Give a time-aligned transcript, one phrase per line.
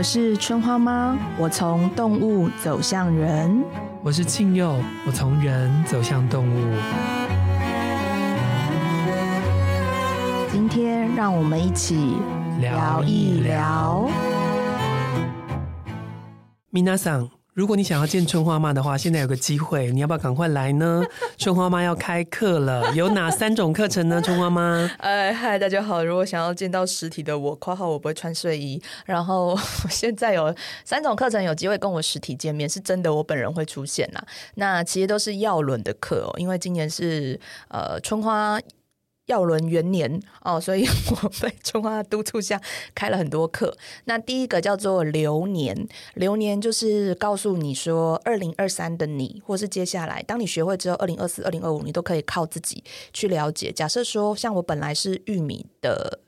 [0.00, 3.62] 我是春花妈，我从动物走向人。
[4.02, 6.74] 我是庆佑，我从人走向动物。
[10.50, 12.16] 今天让我们一起
[12.60, 14.08] 聊一聊。
[16.70, 17.39] 米娜桑。
[17.60, 21.02] 如果你想要见春花妈的话，现在有个机会，你要不要赶快来呢？
[21.36, 24.18] 春花妈要开课了，有哪三种课程呢？
[24.22, 26.02] 春花妈，哎嗨，大家好！
[26.02, 28.82] 如果想要见到实体的我，括号我不会穿睡衣。
[29.04, 29.54] 然后
[29.90, 30.54] 现在有
[30.86, 34.24] 三种课程有机会跟我实体见面，是真的，我本人会出现啦。
[34.54, 37.38] 那其实都是耀轮的课哦，因为今年是
[37.68, 38.58] 呃春花。
[39.26, 40.84] 药轮元年哦，所以
[41.22, 42.60] 我被春花督促下
[42.94, 43.76] 开了很多课。
[44.06, 53.70] 那第一个叫做流年，流年就是告诉你说，二零二三的你，或是接下来，当你学会之后，二零二四、二零二五，你都可以靠自己去了解。
[53.70, 56.20] 假设说，像我本来是玉米的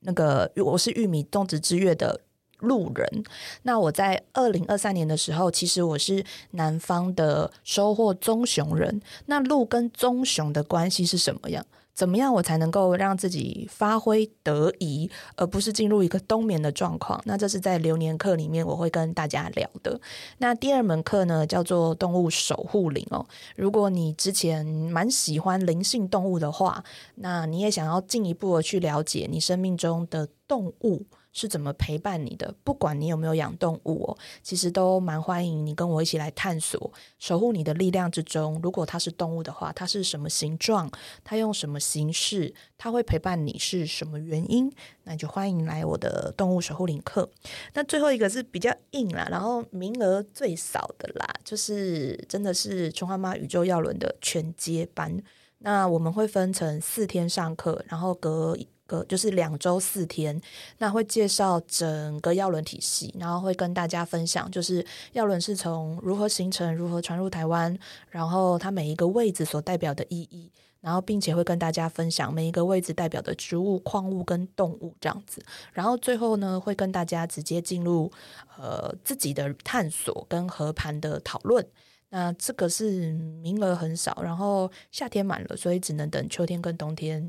[0.00, 2.20] 那个，我是玉米种植之月的
[2.60, 3.24] 路人，
[3.62, 9.02] 那我在二零二三年的时候，其实我是南方的收获棕熊人。
[9.26, 11.66] 那鹿跟棕熊的关系是什么样？
[11.94, 17.20] 怎么样我才能够让自己发挥得宜，而不是进入一个冬眠的状况？
[17.24, 20.00] 那这是在流年课里面我会跟大家聊的。
[20.38, 23.24] 那第二门课呢，叫做动物守护灵哦。
[23.56, 26.82] 如果你之前蛮喜欢灵性动物的话，
[27.14, 31.06] 那你也想要进一步的去了解你生命中的动物。
[31.34, 32.54] 是怎么陪伴你的？
[32.64, 38.58] 不管你有没有养动物哦，其实都蛮欢迎你跟我一起来探索守护你的力量之中。
[38.62, 40.90] 如果它是动物的话，它是什么形状？
[41.22, 42.54] 它用什么形式？
[42.78, 44.72] 它会陪伴你是什么原因？
[45.02, 47.28] 那就欢迎来我的动物守护领课。
[47.72, 55.20] 那最后一个是比较硬啦，然后名额最少的啦，就是真的是春花妈宇宙药轮的全接班。
[55.58, 58.56] 那我们会分成四天上课，然后隔。
[58.86, 60.40] 个就是两周四天，
[60.78, 67.76] 那会介绍整个药轮体系，然后会跟大家分享，就是药轮是从如何形成、如何传入台湾，
[68.10, 70.50] 然后它每一个位置所代表的意义，
[70.80, 78.12] 然后并且会跟大家分享每一个位置代表的植物、矿物跟动物这样子，然后最后呢会跟大家直接进入
[78.58, 81.66] 呃自己的探索跟和盘的讨论。
[82.10, 87.28] 那这个是名额很少，然后夏天满了，所以只能等秋天跟冬天。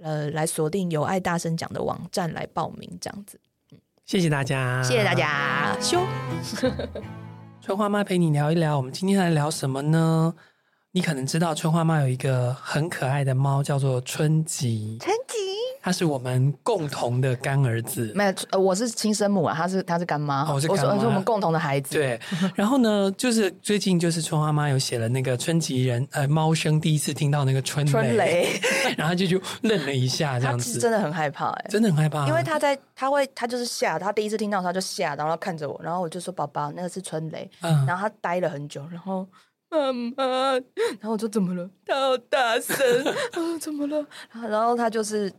[0.00, 3.40] 呃，来锁定有爱大声讲的网站来报名，这样子。
[3.72, 6.00] 嗯，谢谢大家，谢谢大家，修。
[7.60, 10.34] 春花妈陪你聊一聊，我们今天来聊什么呢？
[10.92, 14.98] 你可能知道，春花妈有一个很可爱的猫，叫做春吉。
[15.00, 15.36] 春吉。
[15.86, 21.94] 他是我们共同的干儿子，没有，呃，我是亲生母啊，他是他是干妈，哦、我是干妈，我是我们共同的孩子。
[21.94, 22.18] 对，
[22.56, 28.60] 然后呢，就是最近就是春花妈有写了那个春吉人，呃，猫生第一次听到那个春雷，春雷
[28.98, 39.24] 然后就就愣了一下，这样子，真的很害怕、欸，哎，真的很害怕、啊，因为他在他会他就是吓，他第一次听到他就吓，然后看着我，然后我就说宝宝，那个是春雷，嗯，然后他呆了很久，然后
[39.70, 40.50] 妈妈，
[40.98, 41.70] 然后我说怎么了？
[41.86, 42.74] 他好大声
[43.06, 44.04] 啊，怎么了？
[44.50, 45.32] 然后他就是。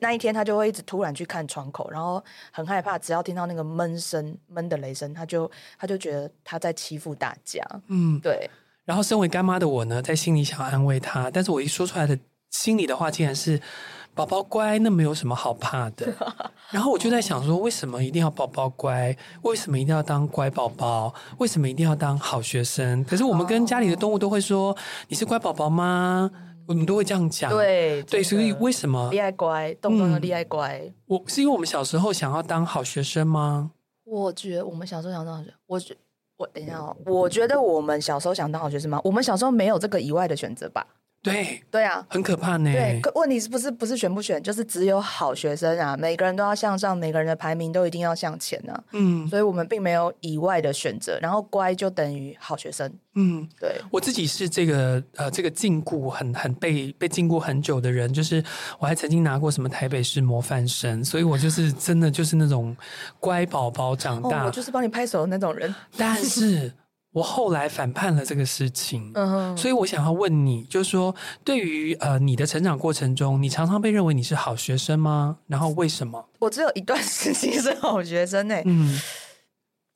[0.00, 2.98] 那一天，他就会一直突然去看窗口，然后很害怕。
[2.98, 7.62] 只要听到那个闷声、闷的雷声，他就他就觉得他在欺负大家。
[7.88, 8.48] 嗯，对。
[8.84, 12.18] 然后，身为干妈的我呢，在心里想安慰他，但是我一说出来的
[12.50, 13.58] 心里的话，竟然是
[14.14, 16.12] “宝宝乖”，那没有什么好怕的。
[16.70, 19.16] 然后我就在想说，为什么一定要宝宝乖？
[19.40, 21.14] 为什么一定要当乖宝宝？
[21.38, 23.02] 为什么一定要当好学生？
[23.04, 24.76] 可是我们跟家里的动物都会说
[25.08, 26.30] ：“你是乖宝宝吗？”
[26.66, 29.10] 我们都会这样讲，对对，所以为什么？
[29.10, 30.80] 厉害乖，动动的厉害乖。
[31.06, 33.70] 我是因为我们小时候想要当好学生吗？
[34.04, 35.96] 我觉得我们小时候想当好学生，我觉
[36.36, 39.00] 我等一下哦，我觉得我们小时候想当好学生吗？
[39.04, 40.86] 我们小时候没有这个以外的选择吧？
[41.24, 42.70] 对对啊，很可怕呢。
[42.70, 48.84] 对，可问题是不是不是选不选，就是只有好学生啊，每个人都要向上，每个人的排名都一定要向前呢、啊。
[48.92, 52.92] 嗯，所以我们并没有以外的选择，然后乖就等于好学生。
[53.14, 58.44] 嗯，对，我自己是这个呃这个禁锢很很被被禁锢很久的人，就是
[58.78, 62.76] 我还曾经拿过什么台北市模范生，所以我就是真的就是那种
[63.18, 66.70] 乖宝宝长大，哦、我就是帮你拍手的那种人，但是。
[67.14, 71.14] 我后来反叛了这个事情，嗯哼，所以我想要问你，就是说，
[71.44, 75.38] 对于呃你的成长过程中，你常常被认为你是好学生吗？
[75.46, 76.28] 然后为什么？
[76.40, 79.00] 我只有一段时期是好学生诶，嗯，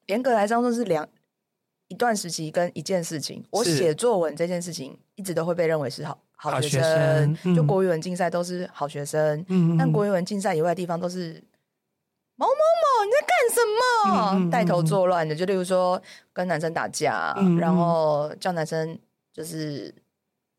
[0.07, 1.09] 严格来说，说是两
[1.89, 3.45] 一段时期跟一件事情。
[3.51, 11.43] 我写作文这件事情一直都会被认为是好好学生，学生嗯、就国语文竞赛都是好学生，嗯，但国语文竞赛以外的地方都是。
[12.41, 14.39] 某某某，你在干什么？
[14.39, 16.01] 嗯、带头作乱的，就例如说
[16.33, 18.97] 跟男生打架，嗯、然后叫男生
[19.33, 19.93] 就是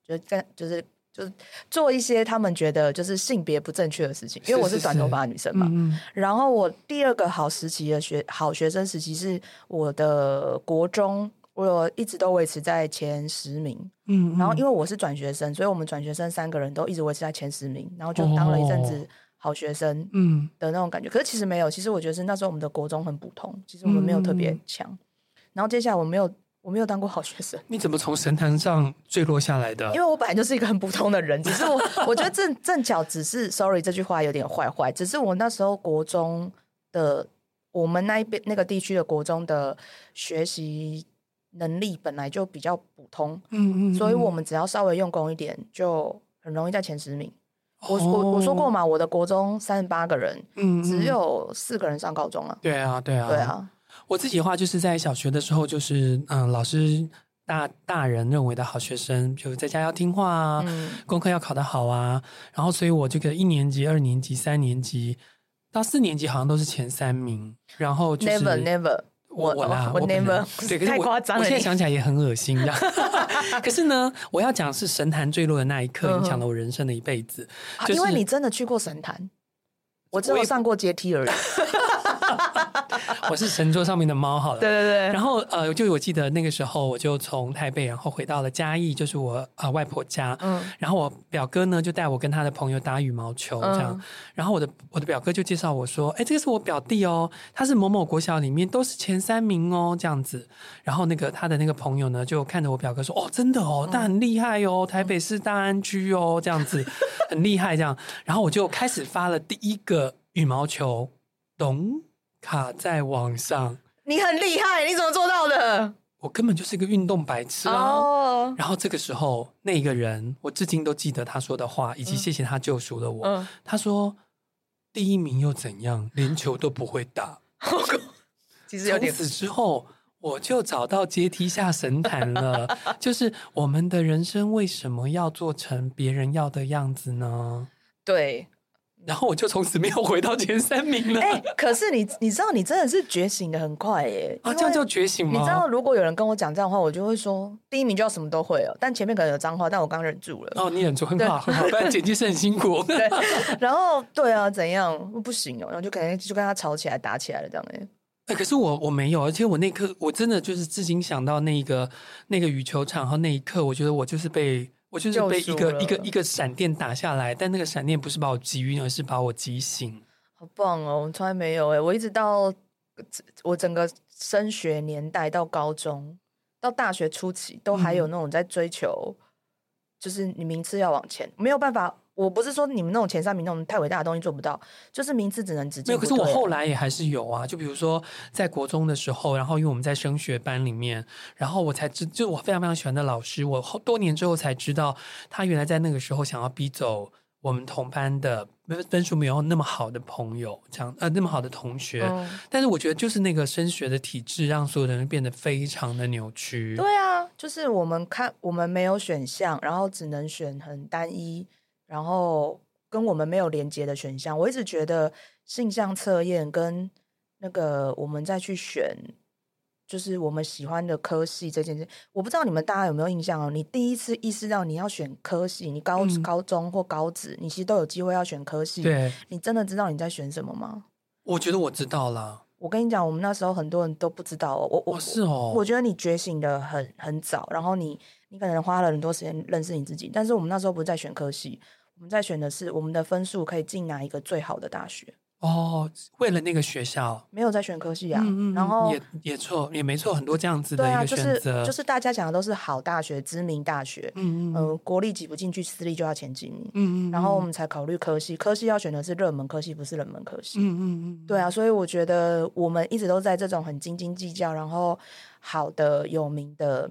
[0.05, 0.83] 就跟就是
[1.13, 1.31] 就是
[1.71, 4.41] 做一些他们觉得就是性别不正确的事情。
[4.45, 5.71] 因为我是短头发的女生嘛。
[6.13, 13.79] 然后我第二个好时期的学好学生时期是我的国中，我一直都维持在前十名。
[14.07, 14.37] 嗯，嗯。
[14.37, 19.07] 然后因为我是转学生，所以我们转学生三个人都一直维持在前十名，然后就当了一阵子
[19.39, 20.07] 好学生。
[20.13, 20.47] 嗯。
[20.59, 21.71] 的那种感觉、哦，可是其实没有。
[21.71, 24.87] 其实我觉得是那时候我们的国中很普通，其实我们没有特别强。
[24.91, 24.99] 嗯、
[25.53, 26.31] 然后接下来我没有。
[26.61, 29.87] 我没有当过好学生，你怎么从神坛上坠落下来的？
[29.93, 36.51] 因为我本来就是一个很普通的人，只是我 我觉得正正巧只是，sorry 这句话有点坏坏，只是我那时候国中
[36.91, 37.25] 的
[37.71, 39.75] 我们那一边那个地区的国中的
[40.13, 41.07] 学习
[41.51, 47.31] 能力本来就比较普通，嗯嗯，所以我们只要稍微用功一点，就很容易在前十名。
[47.87, 52.57] 我我我说过嘛，我的国中三十八个人，嗯，只有四个人上高中了。
[52.61, 53.69] 对啊，对啊，对啊。
[54.07, 57.07] 我自己的话，就是在小学的时候，就是嗯，老师
[57.45, 62.21] 大大人认为的好学生，就在家要听话啊，嗯、功课要考得好啊，
[62.53, 65.17] 然后所以我这个一年级、二年级、三年级
[65.71, 68.99] 到四年级好像都是前三名，然后就是 never never
[69.29, 72.59] 我我啦，我 never 对， 太夸张了，我现在想起来也很恶心。
[73.63, 77.47] 可是呢，我要讲是神坛坠落的那一刻，影响了我人生的一辈子，
[77.81, 79.29] 就是，因为你真的去过神坛，
[80.11, 81.29] 我只有上过阶梯而已。
[83.29, 84.59] 我是神桌上面的猫，好了。
[84.59, 85.07] 对对对。
[85.09, 90.37] 然后呃，就我记得那个时候，我就从台北，然后回到了嘉义，就是我啊、呃、外婆家。
[90.41, 90.61] 嗯。
[90.77, 93.93] 然后我表哥呢，就带我跟他的朋友打羽毛球，这样。
[93.93, 94.01] 嗯、
[94.33, 100.47] 然后我的我的表哥就介绍我说：“哎，这个是我表弟哦，他是某某国小里面都是前三名哦，这样子。”
[100.83, 106.85] 然后那个他的那个朋友呢，就看着我表哥说：“哦，真的哦，他很厉害哦，台北市大安区哦，这样子
[107.29, 107.97] 很厉害。”这样。
[108.25, 111.09] 然后我就开始发了第一个羽毛球，
[111.57, 112.08] 咚。
[112.41, 115.93] 卡在网上，你很厉害，你怎么做到的？
[116.19, 118.59] 我根本就是一个运动白痴啊！Oh.
[118.59, 123.25] 然后这个时候，那个人我至今都记得他说的话，以及谢谢他救赎了我。
[123.25, 124.17] 嗯、他说
[124.91, 126.11] ：“第一名又怎样？
[126.13, 127.39] 连球都不会打。
[128.67, 129.13] ”其实有点。
[129.13, 129.87] 从此之后，
[130.19, 132.77] 我就找到阶梯下神坛了。
[132.99, 137.69] 就是我们的人生为什么要做成别人要的样子呢？
[138.03, 138.47] 对。
[139.05, 141.21] 然后我就从此没有回到前三名了。
[141.21, 144.39] 哎、欸，可是你你知道，你真的是觉醒的很快耶！
[144.43, 145.39] 啊，这样叫觉醒吗？
[145.39, 148.77] 你知道，如果有人跟我讲这样的话，我就会说，第一名就要什么都会哦。
[148.79, 150.53] 但前面可能有脏话，但我刚忍住了。
[150.55, 151.63] 哦，你忍住很好，很好。
[151.69, 152.83] 不然剪辑是很辛苦。
[152.87, 153.09] 对。
[153.59, 155.67] 然后，对啊，怎样不行哦？
[155.67, 157.87] 然后就可能就跟他吵起来，打起来了，这样哎。
[158.27, 161.89] 哎，可是我我没有，而且我那刻我真的就是至今想到那个
[162.27, 164.69] 那个羽球场，然后那一刻，我觉得我就是被。
[164.89, 170.03] 我就是被一个一个一个闪电打下来，但那个闪电不是把我击晕，而是把我击醒。
[170.35, 171.03] 好棒哦！
[171.03, 172.53] 我从来没有哎，我一直到
[173.43, 176.17] 我整个升学年代到高中
[176.59, 179.25] 到大学初期，都还有那种在追求，嗯、
[179.99, 181.95] 就是你名次要往前，没有办法。
[182.19, 184.59] 我不是说你们那种前三名那种太伟大的东西做不到，
[184.91, 185.93] 就是名次只能直接。
[185.93, 187.47] 没有，可是我后来也还是有啊。
[187.47, 191.05] 就比如说在国中的时候，然后因为我们在升学班里面，
[191.37, 194.97] 然后我才知，就我非常非常喜欢的老师，我后多年之后才知道，
[195.29, 198.45] 他原来在那个时候想要逼走我们同班的
[198.89, 202.03] 分数没有那么好的朋友，这样呃那么好的同学。
[202.03, 202.29] 嗯。
[202.49, 206.75] 但是我觉得就是那个升学的体制，让所有的人变得非常的扭曲。
[206.75, 211.47] 对啊，就是我们看我们没有选项，然后只能选很单一。
[211.89, 215.11] 然后跟我们没有连接的选项，我一直觉得
[215.43, 216.89] 性向测验跟
[217.39, 218.95] 那个我们再去选，
[219.87, 223.49] 就是我们喜欢的科系这件事，我不知道你们大家有没有印象哦？
[223.49, 228.83] 你第一次意识到你要选科系，你高、嗯、高中或高职，你其实都有机会要选科系。
[228.83, 230.85] 对，你真的知道你在选什么吗？
[231.23, 232.43] 我觉得我知道了。
[232.59, 234.67] 我跟你讲，我们那时候很多人都不知道哦。
[234.69, 241.59] 我我、哦、是哦，我觉得你觉醒的很很早，然后你你可能花了很多时间认识你自己，但是我们那时候不是在选科系。
[241.99, 245.91] 我们在选的是我们的分数可以进哪一个最好的大学哦。
[246.19, 248.21] 为了那个学校，没有在选科系啊。
[248.23, 251.23] 嗯嗯，然后也也错，也没错，很多这样子的一个选择。
[251.23, 254.09] 对啊，就是就是大家讲的都是好大学、知名大学。
[254.15, 256.71] 嗯嗯，呃，国立挤不进去，私立就要前几名。
[256.73, 260.57] 嗯嗯，然后我们才考虑科系，科系要选的是热门科系，不是冷门科系。
[260.61, 264.97] 嗯嗯嗯，对啊，所以我觉得我们一直都在这种很斤斤计较，然后
[265.41, 266.89] 好的、有名的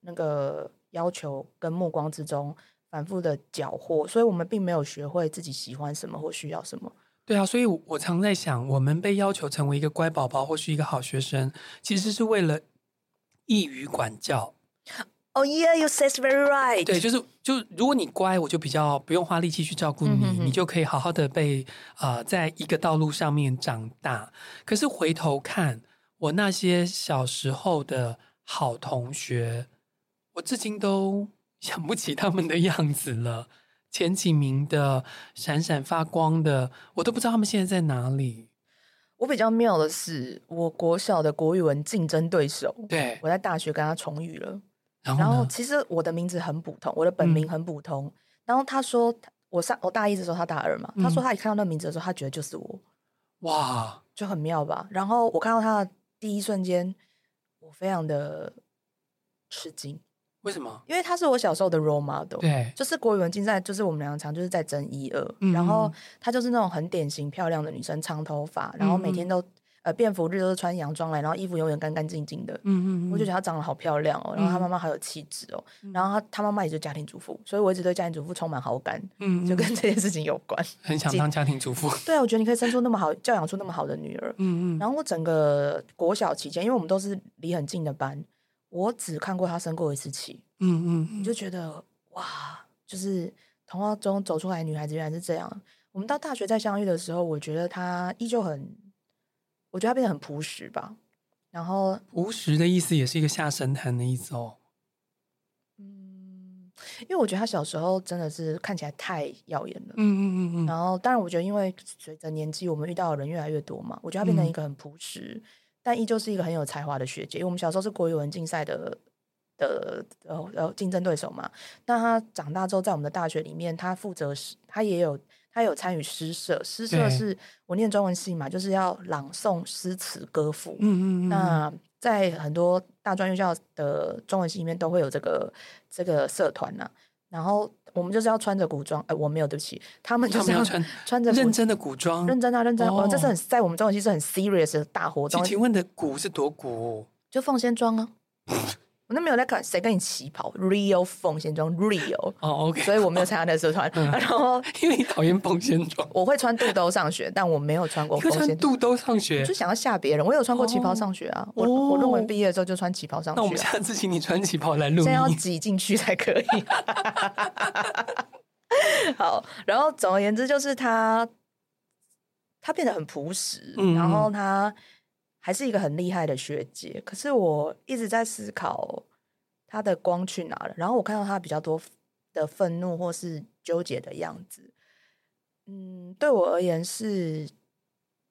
[0.00, 2.56] 那个要求跟目光之中。
[2.90, 6.92] 反复的搅和，所以我们并没有学会自己喜欢什么或需要什么。
[7.24, 12.58] 对啊，所以我常在想，我们被要求成为一个乖宝宝或是一个好学生，其实是为了
[13.46, 14.54] 易于管教。
[15.34, 16.84] Oh yeah, you says very right。
[16.84, 24.32] 对，就是就如果你乖，我就比较不用花力气去照顾你，嗯、哼哼你就可以好好的被啊、呃，在一个道路上面长大。
[24.64, 25.82] 可是回头看
[26.18, 29.66] 我那些小时候的好同学，
[30.32, 31.28] 我至今都。
[31.60, 33.48] 想不起他们的样子了。
[33.90, 38.48] 前几名的闪闪发光的，我都不知道他们现在在哪里。
[39.16, 44.60] 我比较妙的是，我国小的国语文竞争对手，对，我在大学跟他重遇了。
[45.02, 48.06] 然后，然后其实我的名字很普通，我的本名很普通。
[48.06, 48.12] 嗯、
[48.44, 49.12] 然后他说，
[49.48, 50.92] 我上我大一的时候，他大二嘛。
[50.94, 52.80] 嗯、他说他一看到那名字的时候，他觉得就是我。
[53.40, 54.86] 哇，就很妙吧？
[54.88, 55.90] 然后我看到他的
[56.20, 56.94] 第一瞬间，
[57.58, 58.52] 我非常的
[59.48, 60.00] 吃惊。
[60.42, 60.82] 为什么？
[60.86, 69.44] 因为他是我小时候的 role model，对，就是国语文竞赛，就是我们两个常就是在争一二，嗯、然后她就是那种很典型漂亮的女生，长头发，然后每天都、嗯、
[69.82, 88.24] 呃便服日都是穿洋装来，然后衣服永远干干净净的，嗯嗯，我就觉得她长得好漂亮哦，然后她妈妈好有气质哦，嗯、然后她她妈妈也是家庭主妇，所以我一直对家庭主妇充满好感，嗯，就跟这件事情有关， 很想当家庭主妇， 对啊，我觉得你可以生出那么好，教养出那么好的女儿，嗯嗯，然后我整个国小期间，因为我们都是离很近的班，
[88.70, 90.42] 我只看过他生过一次气。
[90.58, 93.32] 嗯嗯，你就觉得哇，就是
[93.66, 95.62] 童话中走出来的女孩子原来是这样。
[95.92, 98.76] 我们到大学再相遇的时候，我觉得她依旧很，
[99.70, 100.96] 我觉得她变得很朴实吧。
[101.50, 104.58] 然后朴实的意思也是一个下神坛的意思哦。
[105.78, 106.70] 嗯，
[107.02, 109.94] 因为我觉得她小时候真的是看起来太耀眼了。
[109.96, 110.66] 嗯嗯嗯嗯。
[110.66, 115.48] 然后当然，我觉得因为随着年纪，我们遇到的人越来越多嘛，我觉得她变成一个很朴实，嗯、
[115.82, 117.38] 但依旧是一个很有才华的学姐。
[117.38, 118.96] 因为我们小时候是国语文竞赛的。
[119.60, 121.50] 的呃呃竞争对手嘛，
[121.84, 125.18] 那她长大之后在我们的大学里面，她负责诗，他也有
[125.52, 130.78] 她有参与诗社，诗社是我念中文系嘛，就是要朗诵诗词歌赋。
[130.80, 131.28] 嗯嗯嗯。
[131.28, 135.52] 那在很多大专院校的中文系里面都会有这个
[135.90, 136.90] 这个社团呐、啊，
[137.30, 145.42] 然后我们就是要穿着古装，哎、呃，我没有，对不起，他们就是要穿 穿着认真的古装，认真啊，认真，哦，这是很在我们中文系是很 serious 的大活动。
[145.44, 147.06] 请问的古是多古？
[147.30, 148.08] 就凤仙装啊。
[149.10, 153.90] 我都没有在看谁跟你旗袍，real 凤仙装，real 哦，OK，所以我没有参加那个社团。
[153.92, 158.40] 然后因为你讨厌凤仙装，我会穿肚兜上学，但我没有穿过凤仙。
[158.40, 160.24] 穿肚兜上学，就想要吓别人。
[160.24, 163.40] 我有穿过旗袍上学啊，我我论文毕业的时候就穿旗袍上学。
[163.40, 166.44] 那我们下次请你穿旗袍来录，现在要挤进去才可以。
[169.18, 171.28] 好，然后总而言之，就是他
[172.60, 174.72] 他变得很朴实，然后他。
[175.50, 179.02] 还是一个很厉害的学姐，可是我一直在思考
[179.66, 180.72] 她的光去哪了。
[180.76, 181.82] 然后我看到她比较多
[182.32, 184.72] 的愤怒或是纠结的样子。
[185.66, 187.48] 嗯，对我而言是，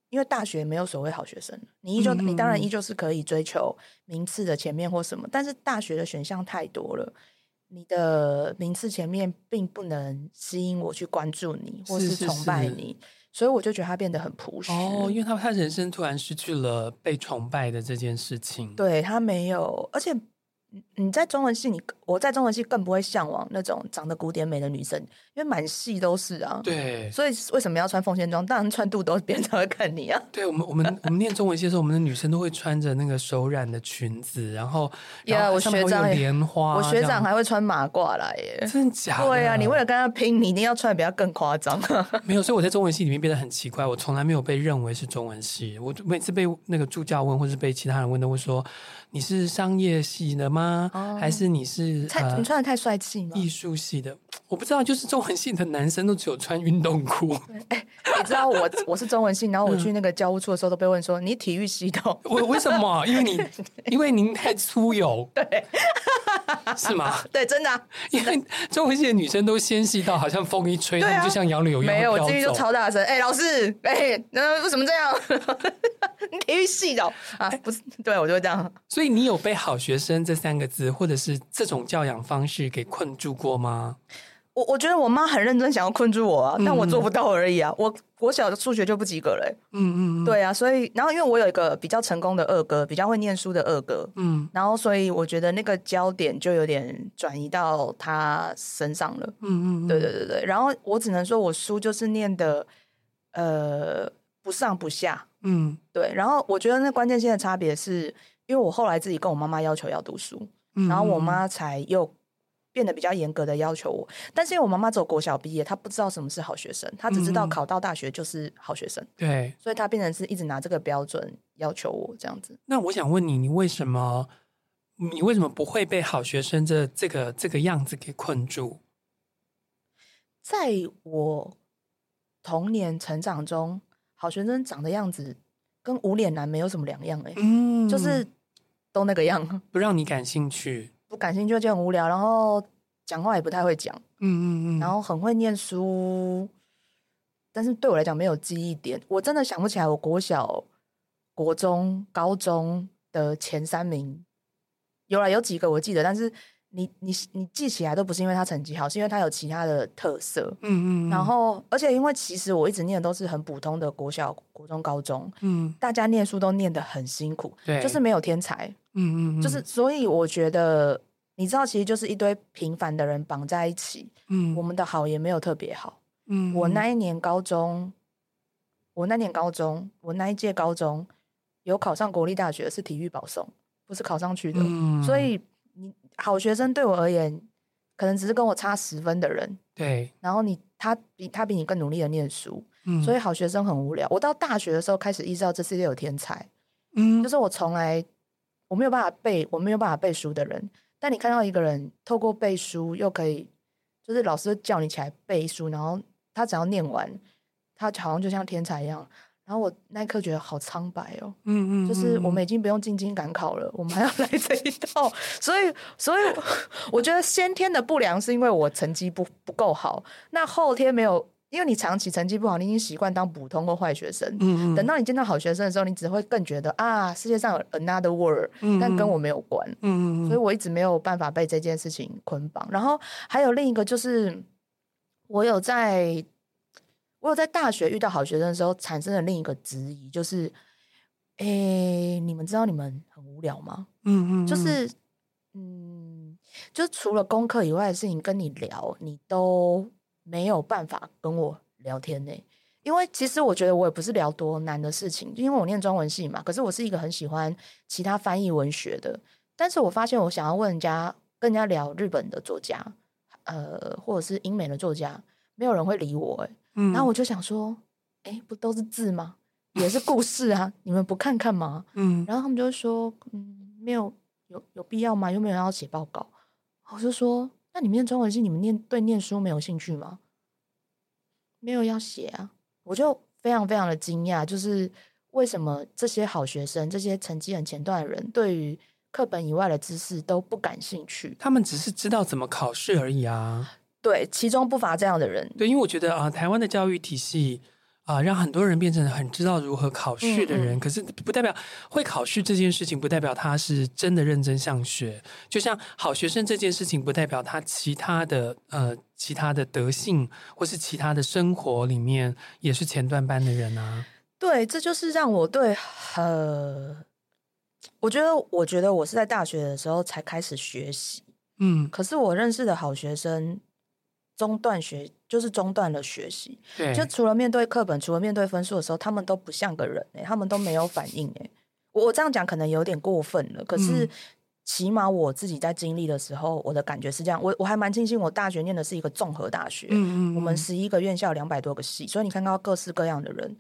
[0.08, 7.14] 因为大学没有所谓好学生，你依旧，你当然依旧是可以追求名次的前面或什么，但是大学的选项太多了，
[7.68, 12.72] 你的名次前面并不能吸引我去关注你或是崇拜你。
[12.72, 13.19] 是是是。
[13.32, 18.76] 所以我就觉得他变得很朴实哦，因为他他人生突然失去了被崇拜的这件事情。
[18.76, 20.16] 对，他没有，而且。
[20.96, 25.00] 你在中文系，你我在中文系更不会向往那种长得古典美的女生，
[25.34, 26.62] 因为满系都是啊。
[26.64, 28.46] 对，所以为什么要穿凤仙装？
[28.46, 30.22] 当然穿肚兜，别人才会看你啊。
[30.32, 34.92] 对我们，我们我们念中文系的时候，我们的女生都会穿着那个手染的裙子，然后
[35.26, 39.28] 呀，我学长莲花，我学长还会穿马褂来耶，真的假的？
[39.28, 41.82] 对啊，你为了跟他拼，你一定要穿的比他更夸张。
[42.26, 45.80] 没有，所以我在中文系里面变得很奇怪，我从来没有被认为是中文系。
[45.80, 48.64] 我每次被那个助教问，或是被其他人问，都会说。
[49.12, 50.92] 你是商业系的吗？
[50.94, 52.06] 哦、还是你是？
[52.06, 53.32] 太你穿的太帅气吗？
[53.34, 54.16] 艺术系的，
[54.48, 54.84] 我不知道。
[54.84, 57.36] 就是中文系的男生都只有穿运动裤。
[57.70, 57.86] 哎，
[58.18, 62.02] 你知道我我是中文系，然后我去那个教务处的时候都被问说、嗯、你体育系的。
[62.24, 63.04] 我为什么？
[63.08, 63.42] 因为你
[63.92, 65.28] 因为您太粗油。
[65.34, 65.44] 对，
[66.78, 67.16] 是吗？
[67.32, 67.82] 对，真的、啊。
[68.12, 71.96] 因为中文系的女生都纤细到好像风一吹，她们、啊、就像杨柳一样。
[71.96, 73.04] 没有，我今天就超大声。
[73.06, 75.16] 哎，老师，哎，那为什么这样？
[76.32, 77.04] 你体育系的
[77.38, 77.50] 啊？
[77.64, 78.72] 不是，对我就会这样。
[78.88, 83.96] 所以你有被“好学生”这三个字，或者是这种教养方式给困住过吗？
[84.60, 87.70] 我我觉得我妈很认真想要困住我啊，但我做不到而已啊。
[87.72, 89.56] 嗯、我我小的数学就不及格嘞、欸。
[89.72, 90.54] 嗯嗯嗯，对啊。
[90.54, 99.34] 所以，然后因为我有一个比较成功的二哥，比较会念书的二哥，嗯，然后所以我觉得那个焦点就有点转移到他身上了。
[99.42, 100.44] 嗯嗯，对对对对。
[100.46, 102.66] 然后我只能说我书就是念的，
[103.32, 104.12] 呃，
[104.44, 105.26] 不上不下。
[105.44, 106.12] 嗯，对。
[106.14, 108.14] 然后我觉得那关键性的差别是。
[108.50, 110.42] 因为我后来自己跟我妈妈要求要读书，
[110.74, 112.12] 嗯、然后我妈才又
[112.80, 114.08] 变得比较严格的要求我。
[114.34, 119.06] 但是因为我妈妈只有国小毕业，她不知道什么是好学生，她只知道考到大学就是好学生。
[119.18, 122.58] 对、嗯，所以她变成是一直拿这个标准要求我这样子。
[122.68, 124.30] 那我想问你，你为什么
[124.96, 128.78] 你为什么不会被好学生这这个这个样子给困住？
[130.42, 130.70] 在
[131.04, 131.58] 我
[132.42, 133.82] 童年成长中，
[134.16, 135.36] 好学生长的样子
[135.84, 138.26] 跟无脸男没有什么两样哎、欸，嗯，就是。
[138.92, 142.08] 都那个样，不让你感兴趣，不感兴趣就很无聊。
[142.08, 142.66] 然后
[143.06, 146.48] 讲话也不太会讲，嗯嗯嗯，然后很会念书，
[147.52, 150.64] 但是对我来讲没有记忆点，我真的想不起来我国小、
[151.34, 154.24] 国中、高中的前三名，
[155.08, 156.32] 有了有几个我记得，但是。
[156.72, 160.56] 你你你记起来都不是因为他成绩好，是因为他有其他的特色。
[160.62, 161.10] 嗯，嗯嗯。
[161.10, 165.32] 然后，而且因为其实我一直念的都是很普通的国小、国中、高中。
[165.42, 165.74] 嗯。
[165.80, 168.68] 大家念书都念得很辛苦，对，就是没有天才。
[168.94, 169.42] 嗯，嗯嗯。
[169.42, 171.02] 就是，所以我觉得，
[171.36, 174.08] 你知道，其实就是一堆平凡的人绑在一起。
[174.28, 174.56] 嗯。
[174.56, 176.00] 我们的好也没有特别好。
[176.28, 176.54] 嗯。
[176.54, 177.92] 我那一年高中，
[178.94, 181.08] 我那年高中，我那一届高中
[181.64, 183.48] 有考上国立大学，是体育保送，
[183.88, 184.60] 不是考上去的。
[184.62, 185.02] 嗯。
[185.02, 185.42] 所以。
[186.20, 187.42] 你好学生对我而言，
[187.96, 189.58] 可能只是跟我差十分的人。
[189.74, 194.06] 对，然后你他比他比你更努力的念书，嗯，所以好学生很无聊。
[194.10, 196.50] 我到大学的时候开始意识到这世界有天才，
[196.98, 198.04] 嗯，就是我从来
[198.68, 200.70] 我没有办法背，我没有办法背书的人。
[201.00, 203.50] 但你看到一个人透过背书又可以，
[204.04, 205.98] 就是老师叫你起来背书，然后
[206.34, 207.10] 他只要念完，
[207.74, 209.10] 他好像就像天才一样。
[209.50, 216.22] 然后我那一刻觉得好苍白哦，嗯，嗯嗯，就是我们已经不用进京赶考了，我们还要来这一套，所以，所以
[216.92, 232.68] 我觉得先天的不良是因为我成绩不不够好，那后天没有，因为你长期成绩不好，你已经习惯当普通或坏学生，嗯嗯，等到你见到好学生的时候，你只会更觉得啊，世界上有 another world，嗯，但跟我没有关，嗯嗯，所以我一直没有办法被这件事情捆绑。
[232.70, 234.44] 然后还有另一个就是，
[235.26, 236.24] 我有在。
[237.20, 240.52] 我有在大学遇到好学生的时候，产生了另一个质疑，就是，
[241.38, 243.88] 诶、欸，你们知道你们很无聊吗？
[244.06, 244.90] 嗯嗯，就是，
[245.54, 246.38] 嗯，
[246.74, 249.92] 就除了功课以外的事情跟你聊，你都
[250.24, 252.32] 没有办法跟我聊天呢。
[252.82, 256.42] 因为其实我觉得我也不是聊多难的事情，因为我念中文系嘛。
[256.42, 257.54] 可是我是一个很喜欢
[257.88, 259.20] 其他翻译文学的，
[259.58, 262.82] 但是我发现我想要问人家，跟人家聊日本的作家，
[263.44, 265.22] 呃，或者是英美的作家，
[265.60, 266.56] 没有人会理我诶。
[266.74, 267.76] 然后我就想说，
[268.24, 269.36] 哎，不都是字吗？
[269.74, 271.86] 也是故事啊， 你们不看看吗？
[271.96, 274.14] 嗯，然后他们就说，嗯，没有，
[274.48, 275.30] 有有必要吗？
[275.30, 276.26] 又没有人要写报告。
[276.92, 280.20] 我就说，那你们念中文系，你们念对念书没有兴趣吗？
[281.60, 282.52] 没有要写啊，
[282.84, 284.90] 我就非常非常的惊讶，就是
[285.32, 288.80] 为什么这些好学生，这些成绩很前段的人，对于
[289.12, 291.36] 课本以外的知识都不感兴趣？
[291.38, 293.74] 他们只是知道怎么考试而已啊。
[294.02, 295.50] 对，其中不乏这样的人。
[295.58, 297.62] 对，因为我觉得啊，台湾的教育体系
[298.06, 300.76] 啊，让很多人变成很知道如何考试的人。
[300.76, 301.54] 嗯嗯，可是不代表
[301.90, 305.22] 会考试这件事情，不代表他是真的认真上学。
[305.50, 314.06] 就像好学生这件事情，不代表他其他的呃其他的德性，或是其他的生活里面也是前段班的人啊。
[314.40, 315.76] 对，这就是让我对
[316.16, 316.96] 呃，
[318.00, 321.22] 我觉得，我觉得我是在大学的时候才开始学习。
[321.60, 323.60] 嗯，可是我认识的好学生。
[324.40, 331.52] 中断学就是中断了学习，对，就除了面对课本，除了面对分数的时候，他们都不像个人哎、欸，他们都没有反应哎、欸。
[331.92, 334.10] 我我这样讲可能有点过分了，可是
[334.64, 337.44] 起码我自己在经历的时候，我的感觉是这样。
[337.44, 343.58] 我我还蛮庆幸，我大学念的是一个综合大学，嗯嗯，嗯，我们十一个院校两百多个系，所以你看到各式各样的人，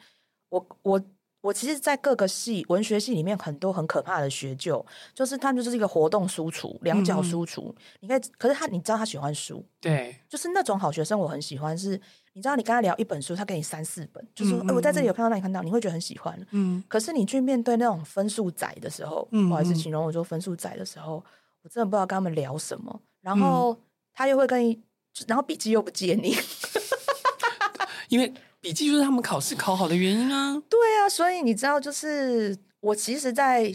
[0.47, 1.03] 我我。
[1.41, 7.73] 我其实，在各个系文学系里面，很多很可怕的学究，就是他就是一个活动输出，两脚输出。
[7.77, 11.77] 嗯、你可以，可是他，你知道他喜欢书，对，就是那种好学生，我很喜欢。
[11.77, 11.91] 是，
[12.33, 16.37] 你知道，你跟他聊一本书，他给你三四本，就是说，哎、我在这里有看到，那里看到，你会觉得很喜欢。
[16.51, 21.23] 嗯，可是你去面对那种分数仔的时候，嗯，不好意思，形容我说分数仔的时候，
[21.63, 23.01] 我真的不知道跟他们聊什么。
[23.21, 23.79] 然后
[24.13, 24.77] 他又会跟你，
[25.25, 26.35] 然后笔记又不借你，
[28.09, 28.33] 因为。
[28.61, 30.61] 笔记就是他们考试考好的原因啊！
[30.69, 33.73] 对啊，所以你知道，就是我其实在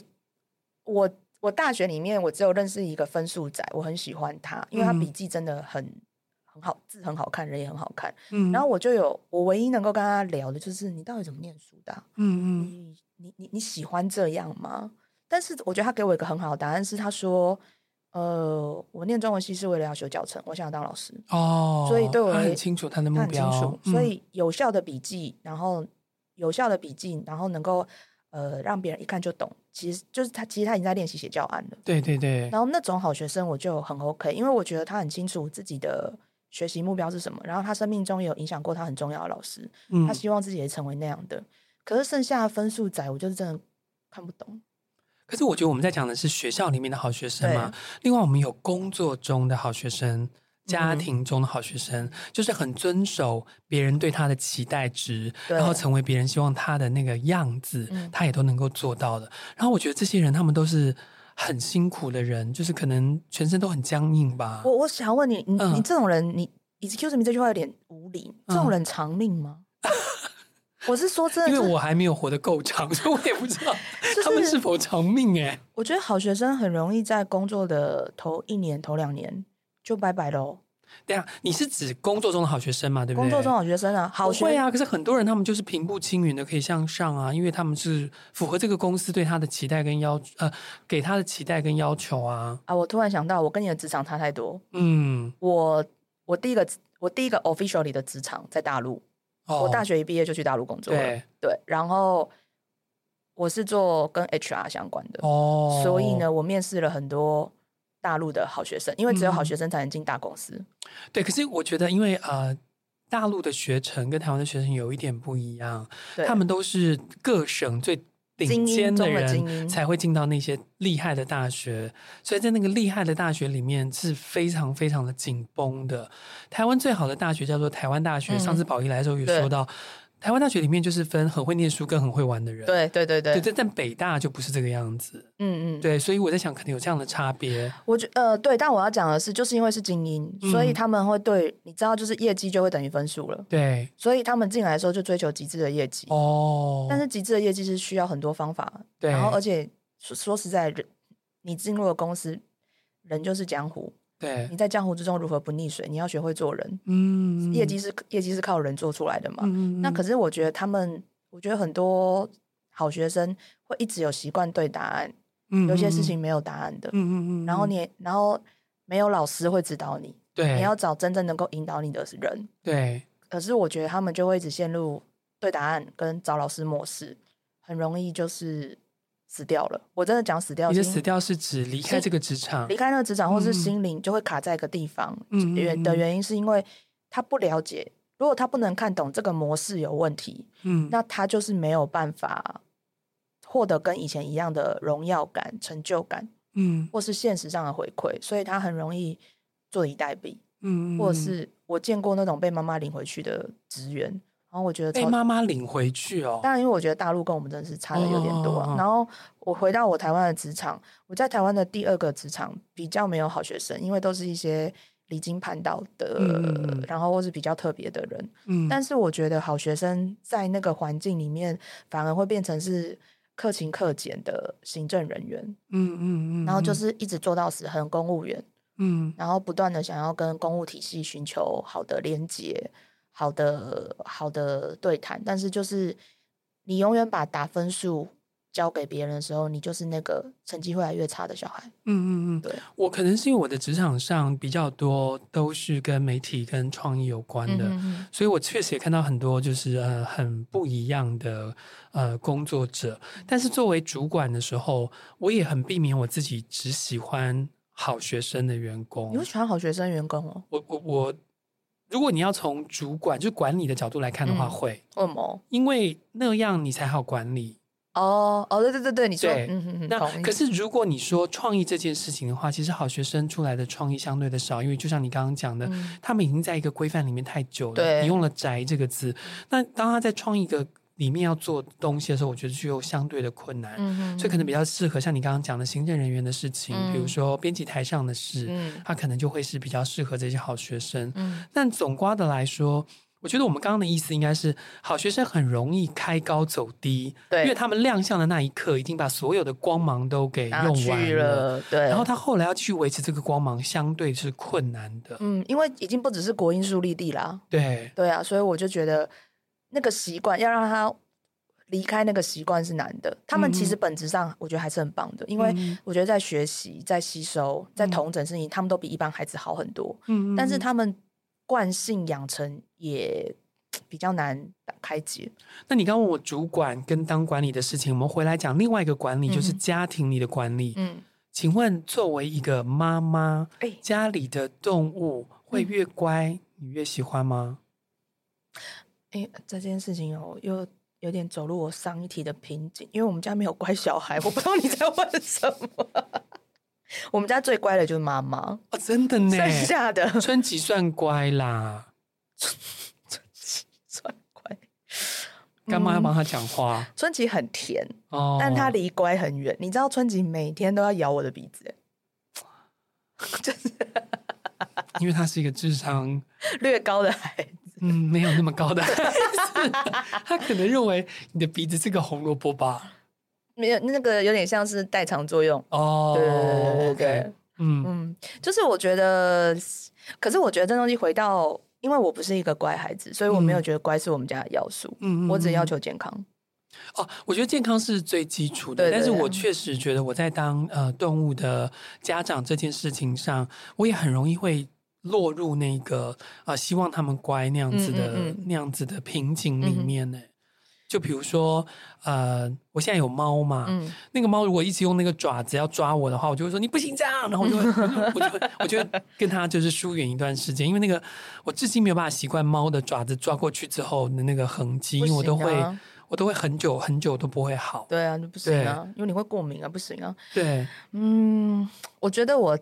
[0.84, 5.82] 我我大学里面，我只有认识一个分数仔，我很喜欢他，因为他笔记真的很
[6.44, 8.14] 很好，字很好看，人也很好看。
[8.30, 12.04] 嗯，然后我就有我唯一能够跟他聊的就是你到底怎么念书的啊？
[12.16, 14.90] 嗯嗯，你你你你喜欢这样吗？
[15.26, 17.58] 但是我觉得他给我一个很好的答案是，他说。
[18.14, 21.12] 呃，我念中文系是为了要修教程，我想要当老师。
[21.30, 25.84] 哦，所以对我很清楚他的目标，很清楚，嗯、所以有效的笔记，然后
[26.36, 27.84] 有效的笔记，然后能够
[28.30, 36.16] 呃让别人一看就懂，其实就是他其实他已经在练习写教案了，对对对，然后那种好学生我就很 OK，因为我觉得他很清楚自己的
[36.50, 41.42] 学习目标是什么，然后他生命中也有影响过他很重要的老师，嗯、他希望自己也成为那样的，
[41.84, 43.58] 可是剩下的分数仔，我就是真的
[44.08, 44.62] 看不懂。
[45.26, 50.28] 可是我觉得我们在讲的是学校里面的好学生嘛，另外我们有工作中的好学生，
[50.66, 59.30] 家庭中的好学生，嗯、就是很遵守别人对他的期待值，然后成为别人希望他的那个样子，嗯、他也都能够做到的。
[59.56, 60.94] 然后我觉得这些人他们都是
[61.34, 64.62] 很辛苦的人，就是可能全身都很僵硬吧。
[64.64, 68.34] 我我想问你，你、嗯、你这种人，你 excuse me 这句话有点无理。
[68.46, 69.58] 这种人长命吗？
[69.82, 69.90] 嗯、
[70.88, 73.74] 我是说真的，因为我还没有活得够长，所以我也不知道
[74.22, 75.48] 他们是否长命、欸。
[75.48, 79.44] 哎，我觉得好学生很容易在工作的头一年、头两年
[79.82, 80.58] 就拜拜喽。
[81.04, 83.04] 对啊，你是指工作中的好学生嘛？
[83.04, 83.24] 对不对？
[83.24, 84.70] 工作中好学生啊，好学会啊。
[84.70, 90.48] 可是很多人他们就是平步青云的，可以向上啊，因为他们是符合这个公司对他的期待跟要呃
[90.86, 92.60] 给他的期待跟要求啊。
[92.66, 94.60] 啊，我突然想到，我跟你的职场差太多。
[94.72, 95.84] 嗯，我
[96.26, 96.64] 我第一个
[97.00, 99.02] 我第一个 officially 的职场在大陆，
[99.46, 101.00] 哦、我大学一毕业就去大陆工作了。
[101.00, 102.30] 对对，然后
[103.34, 107.52] 我是做跟 HR 相关的哦，所以呢，我面试了很多。
[108.04, 110.52] 大陆的好学生，因为只有好学生才能进大公司。
[110.56, 110.66] 嗯。
[111.10, 112.54] 对，可是我觉得，因为呃，
[113.08, 115.88] 大陆的学程跟台湾的学程有一点不一样，
[116.26, 118.04] 他们都是各省最
[118.36, 121.90] 顶尖的人才会进到那些厉害的大学，
[122.22, 126.10] 所以在那个厉害的大学里面是非常非常的紧绷的。
[126.50, 129.66] 台湾最好的大学叫做台湾大学，嗯、上次宝仪来的时候有说到。
[130.24, 137.70] 台湾大学里面就是分很会念书跟很会玩的人，对对对对，对，但北大就不是这个样子，嗯嗯，对，所以我在想，可能有这样的差别。
[137.84, 146.06] 我觉呃对，但我要讲的是，就是因为是精英，嗯、所以他们会对你知道，就是业绩就会等于分数了，对，所以他们进来的时候就追求极致的业绩。
[146.08, 146.86] 哦。
[146.88, 150.86] 但是极致的业绩是需要很多方法，对，然后而且说说实在，人
[151.42, 152.40] 你进入了公司，
[153.02, 153.92] 人就是江湖。
[154.24, 155.86] 对，你在江湖之中如何不溺水？
[155.88, 156.80] 你要学会做人。
[156.86, 159.42] 嗯，业绩是业绩是靠人做出来的嘛。
[159.44, 162.28] 嗯，那可是我觉得他们，我觉得很多
[162.70, 165.12] 好学生会一直有习惯对答案。
[165.50, 166.88] 嗯，有些事情没有答案的。
[166.92, 167.46] 嗯嗯嗯。
[167.46, 168.40] 然后你，然后
[168.86, 170.16] 没有老师会指导你。
[170.34, 170.54] 对。
[170.54, 172.48] 你要找真正能够引导你的人。
[172.62, 173.02] 对。
[173.28, 175.02] 可是我觉得他们就会一直陷入
[175.38, 177.16] 对答案跟找老师模式，
[177.60, 178.78] 很容易就是。
[179.34, 180.70] 死掉了，我真的讲死掉。
[180.70, 185.18] 你的死掉是指离开这个职场，离开那个职场，或是心灵就会卡在一个地方。
[185.56, 186.64] 原、嗯、的原因是因为
[187.10, 192.60] 他不了解，如果他不能看懂这个模式有问题，嗯，那他就是没有办法
[193.44, 199.18] 获得跟以前一样的荣耀感、成就感，嗯，或是现实上的回馈，所以他很容易
[199.68, 204.20] 坐以待毙，嗯，或者是我见过那种被妈妈领回去的职员。
[204.54, 206.38] 然后我觉得被妈妈领回去哦。
[206.40, 208.76] 当然，因为我觉得大陆跟我们真的是差的有点多啊。
[208.78, 209.04] 然后
[209.40, 214.72] 我回到我台湾的职场，我在台湾的第二个职场比较没有好学生，因为都是一些
[215.08, 218.30] 离经叛道的，嗯、然后或是比较特别的人。
[218.46, 218.68] 嗯。
[218.68, 221.58] 但是我觉得好学生在那个环境里面，
[221.90, 222.96] 反而会变成是
[223.34, 225.42] 克勤克俭的行政人员。
[225.72, 226.46] 嗯嗯嗯。
[226.46, 228.40] 然后就是一直做到死，很公务员。
[228.78, 229.12] 嗯。
[229.16, 232.70] 然后不断的想要跟公务体系寻求好的连接。
[233.16, 235.96] 好的，好的对谈，但是就是
[236.64, 238.08] 你永远把打分数
[238.52, 241.62] 交给别人的时候，你就是那个成绩越来越差的小孩。
[241.84, 247.70] 嗯嗯嗯，对，我可能是因为我的职场上比较多都是跟媒体跟创意有关的，
[248.10, 251.54] 所以我确实也看到很多就是呃很不一样的
[251.92, 253.00] 呃工作者。
[253.28, 259.12] 但是作为主管的时候，我也很避免我自己只喜欢好学生的员工。
[259.12, 260.42] 你会喜欢好学生员工哦？
[260.50, 261.14] 我我我。
[261.90, 265.40] 如果你要从主管就是管理的角度来看的话，会为什么？
[265.50, 267.58] 因为那样你才好管理。
[267.94, 269.32] 哦哦，对对对对，你说。
[269.32, 269.46] 对，
[269.88, 275.70] 那可是如果你说创意这件事情的话，其实好学生出来的创意相对的少，因为就像你刚刚讲的，
[276.02, 277.74] 他们已经在一个规范里面太久了。
[277.76, 279.14] 对，你用了“宅”这个字，
[279.50, 280.66] 那当他在创意一个。
[280.96, 291.12] 里面要做东西的时候，我觉得就有相对的困难，嗯、所以可能比较适合像你刚刚讲的行政人员的事情，嗯、比如说编辑台上的事，嗯、他可能就会是比较适合这些好学生。
[291.16, 292.86] 嗯、但总括的来说，
[293.20, 301.80] 我觉得我们刚刚的意思应该是，好学生很容易开高走低，对，因为他们亮相的那一刻已经把所有的光芒都给用完了，对。
[301.80, 305.16] 然后他后来要继续维持这个光芒，相对是困难的。
[305.18, 309.10] 嗯，因为已经不只是国英数立地啦，对，对啊，所以我就觉得。
[309.74, 310.94] 那个习惯要让他
[311.66, 313.16] 离开，那个习惯是难的。
[313.26, 319.96] 他们其实本质上，我觉得还是很棒的，嗯、因为我觉得在学习、在吸收、在同整事情，嗯、他们都比一般孩子好很多。
[320.06, 320.94] 嗯，但是他们
[321.46, 323.34] 惯性养成也
[323.88, 324.48] 比较难
[324.80, 325.32] 开解。
[325.66, 330.74] 那你刚问我主管跟当管理的事情，我们回来讲另外一个管理，就是家庭里的管理。
[330.76, 337.58] 嗯，请问作为一个妈妈，欸、家里的动物会越乖，嗯、你越喜欢吗？
[339.14, 340.66] 哎、欸，这件事情哦，又
[340.98, 345.88] 有点走入我上一题的瓶颈，因为我们家没有乖小孩，我不知道你在问什么。
[347.12, 351.92] 我们家最乖的就是妈妈哦，真的呢，剩下的春吉算乖啦，
[352.36, 352.54] 春
[353.32, 354.58] 吉算乖。
[355.66, 356.84] 干妈要帮他讲话。
[356.96, 359.56] 春吉很甜哦，但他离乖很远。
[359.60, 361.74] 你知道春吉每天都要咬我的鼻子，
[363.42, 363.72] 就是
[364.98, 366.20] 因为他是一个智商
[366.60, 367.63] 略高的孩子。
[367.84, 368.82] 嗯，没有那么高的，
[370.24, 372.92] 他可能认为你的鼻子是个红萝卜吧？
[373.56, 376.14] 没有，那个有点像是代偿作用哦。
[376.16, 379.56] 对对对对对，嗯嗯，就是我觉得，
[380.18, 381.60] 可是我觉得这东西回到。
[381.80, 384.90] 因为我不是一个乖孩子，所以我没有觉得乖是我们家的要素。
[385.00, 386.10] 嗯，我只要求健康。
[386.94, 388.84] 哦，我觉得健康是最基础的。
[388.84, 391.70] 对对对，但是我确实觉得我在当呃动物的
[392.00, 394.66] 家长这件事情上，我也很容易会
[395.04, 398.44] 落入那个啊、呃，希望他们乖那样子的嗯嗯嗯。
[398.46, 400.18] 那样子的瓶颈里面呢。
[400.18, 400.28] 嗯
[400.86, 401.66] 就比如说，
[402.04, 407.64] 呃，我现在有猫嘛，嗯，那个猫如果一直用那个爪子要抓我的话，我就会说你不行这样，然后我就会，
[408.14, 411.02] 我就会，我就会跟他就是疏远一段时间，因为那个
[411.42, 415.52] 我至今没有办法习惯猫的爪子抓过去之后的那个痕迹，啊、因为我都会，
[416.06, 417.86] 我都会很久很久都不会好。
[417.88, 420.14] 对啊，就不行啊，因为你会过敏啊，不行啊。
[420.32, 422.56] 对，嗯，我觉得我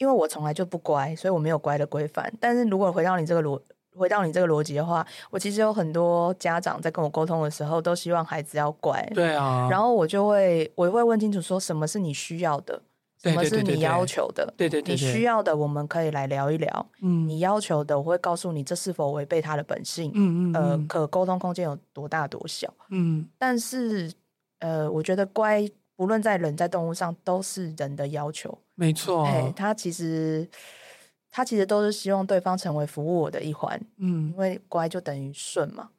[0.00, 2.30] 因为我从来就不乖，所以我没有乖的规范。
[2.40, 3.58] 但是如果回到你这个逻。
[3.92, 9.04] 回到你这个逻辑的话，我其实有很多家长在跟我沟通的时候，都希望孩子要乖。
[9.12, 12.80] 对啊，然后我就会，我会问清楚，说什么是你需要的，
[13.20, 14.54] 什么是你要求的。
[14.56, 16.86] 对对对，你需要的，我们可以来聊一聊。
[17.02, 20.12] 嗯，你要求的，我会告诉你这是否违背他的本性。
[20.14, 22.72] 嗯嗯，呃，可沟通空间有多大多小。
[22.90, 24.10] 嗯，但是
[24.60, 28.56] 呃，我觉得乖，不论在人在动物上，都是人的要求。
[28.80, 30.48] 没错，哎，他其实。
[31.32, 35.90] 他其实都是希望对方成为服务我的一环，嗯，因为乖就等于顺嘛。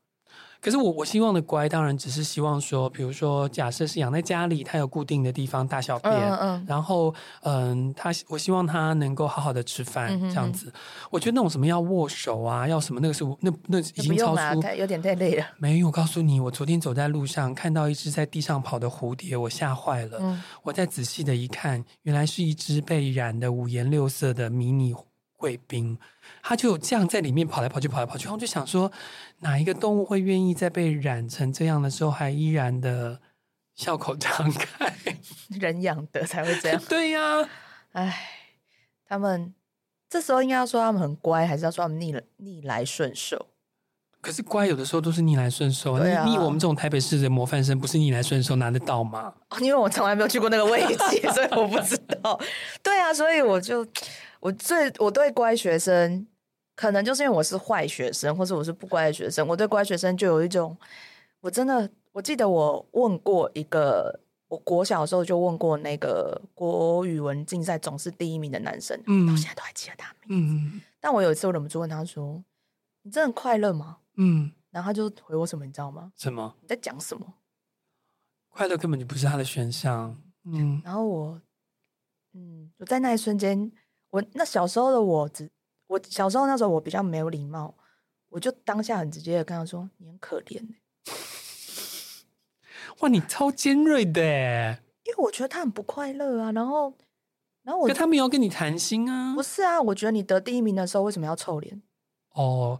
[0.62, 10.71] 可是我我希望的乖，当然只是希望说，比如说，假设是养在家里，它有固定的地方大小便，嗯嗯，然后嗯，它我希望它能够好好的吃饭，嗯、这样子。
[11.10, 15.43] 我觉得那种什么要握手啊，要什么那个是那那已经超出，有点太累了。
[15.58, 20.19] 没有，我告诉你，我昨天走在路上看到一只在地上跑的蝴蝶，我吓坏了。
[20.21, 24.93] 嗯、我再仔细的一看，原来是一只被染的五颜六色的迷你。
[25.41, 25.97] 贵宾，
[26.43, 28.25] 他就这样在里面跑来跑去，跑来跑去。
[28.25, 28.91] 然后就想说，
[29.39, 33.19] 哪一个动物会愿意在被染成这样的时候，还依然的
[33.73, 34.93] 笑口常开？
[35.60, 36.80] 人养的才会这样。
[36.88, 37.49] 对呀、啊，
[37.93, 38.30] 哎，
[39.08, 39.51] 他们
[40.08, 43.47] 这时候应该要说他们很乖，还是要说他们逆逆来顺受？
[44.21, 45.97] 可是乖有的时候都是逆来顺受。
[45.97, 49.34] 对啊，逆我们这种台北市的模范生，不是逆来顺受拿得到吗？
[49.60, 50.97] 因为我从来没有去过那个位置，
[51.34, 52.39] 所以我不知道。
[52.84, 53.84] 对啊，所以我就。
[54.41, 56.27] 我最我对乖学生，
[56.75, 59.47] 可能就是因为我是坏学生，或者我是不乖的学生。
[59.47, 60.75] 我对乖学生就有一种，
[61.39, 70.56] 我真的我记得我问过一个，我国小的时候就问过那个国语文竞赛总是第一名的男生，嗯，到现在都还记得他名字。
[70.56, 72.43] 嗯，但我有一次我忍不住问他说
[73.04, 76.12] ：“你真的快乐吗？”嗯，然后他就回我什么，你知道吗？
[76.17, 76.56] 什么？
[76.62, 77.36] 你在讲什么？
[78.49, 80.19] 快乐根本就不是他的选项。
[80.45, 81.41] 嗯，然后我，
[82.34, 83.71] 嗯，我在那一瞬间。
[84.12, 85.50] 我那小时候的我只，
[85.88, 87.74] 我小时候那时候我比较没有礼貌，
[88.30, 90.62] 我就当下很直接的跟他说：“你很可怜。
[93.00, 94.84] ”哇，你超尖锐的耶！
[95.04, 96.93] 因为我觉得他很不快乐啊，然后，
[97.63, 99.34] 然后我，他没有跟你谈心啊？
[99.34, 101.82] 不是啊，我觉得你得第一名的时候为什么要臭脸？
[102.34, 102.80] 哦。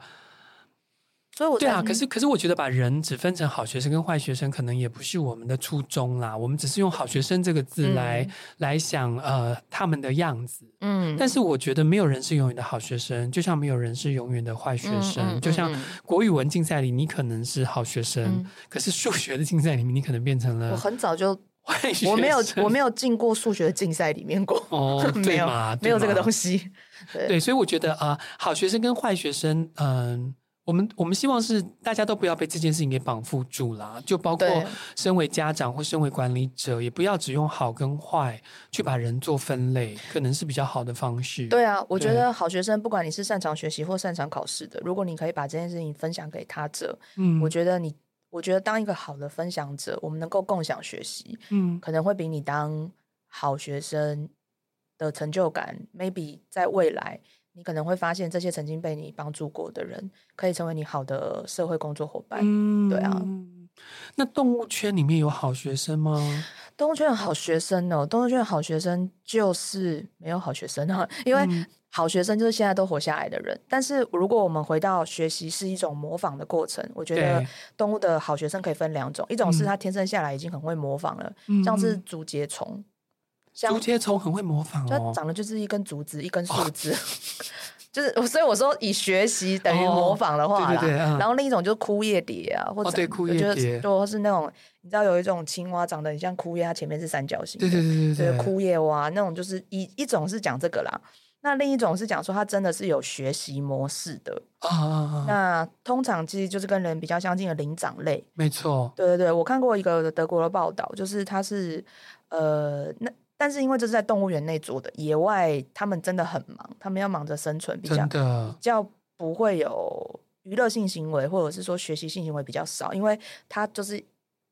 [1.42, 6.38] 所以我对啊，可是可是我觉得把人只分成好学生跟坏学生，可能也不是我们的初衷啦。
[6.38, 10.64] 我们只是用好学生这个字来、嗯、来想呃他们的样子。
[10.82, 15.26] 嗯，但是我觉得没有人是永远的好学生，就像没有人是永远的坏学生。
[15.30, 15.76] 嗯嗯、就像
[16.06, 20.70] 国语文竞赛里，你可能是好学生，嗯、可是数学的竞赛里面，你可能变成了。
[20.70, 21.30] 我很早就
[22.06, 24.64] 我没有我没有 进过数学的竞赛里面过。
[24.70, 25.12] 哦？
[25.26, 25.48] 没有
[25.82, 26.70] 没有这个东西。
[27.12, 30.34] 对，对，所以我觉得啊、呃，好学生跟坏学生，嗯、呃。
[30.64, 34.48] 我们我们希望是大家都不要被这件事情给绑缚住啦，就包括
[34.96, 38.40] 身为家长或身为管理者，也不要只用好跟坏
[38.72, 41.48] 去把人做分类，可能是比较好的方式。
[41.48, 47.96] 对啊，我觉得好学生，不管你是擅长学习或擅长考试的，如果你可以把这件事情分享给他者，嗯，我觉得你，
[48.30, 52.90] 我觉得当一个好的分享者，我们能够共享学习，嗯，可能会比你当
[53.28, 54.30] 好学生
[54.98, 57.20] 的成就感，maybe 在未来。
[57.54, 62.40] 你可能会发现，这些曾经被你帮助过的人，可以成为你好的社会工作伙伴。
[62.44, 63.22] 嗯，对啊。
[64.16, 66.46] 那动物圈里面有好学生吗？
[66.78, 71.48] 动物圈有好学生哦，动物圈有好学生就是没有好学生啊， 因为
[71.90, 73.56] 好学生就是现在都活下来的人。
[73.56, 82.84] 嗯、但是如果我们回到学习是一种模仿的过程，我觉得动物的好学生可以分两种，一种是他天生下来已经很会模仿了，嗯、像是竹节虫。
[83.54, 86.96] 竹节虫很会模仿哦，它长得就是一根竹子，一根树枝，
[87.92, 101.02] 就是所以我说以学习等于模仿的话啦，哦对对对嗯、然后另一种就是枯叶蝶啊，或者、哦、对枯叶蝶，或是那种你知道有一种青蛙长得很像枯叶，它前面是三角形，对对对对对，枯叶蛙那种就是一一种是讲这个啦。
[101.44, 105.26] 那另一种是讲说，它真的是有学习模式的啊。
[105.28, 108.94] 那通常其实就是跟人比较相近的灵长类，没错。
[108.96, 111.84] 对对对，我看过一个德国的报道，就是它是
[112.30, 113.12] 呃，那
[113.42, 124.04] 但是因为这是在动物园内做的，野外他们真的很忙，他们要忙着生存，比较比较不会有娱乐性行为，或者是说学习性行为比较少，因为他就是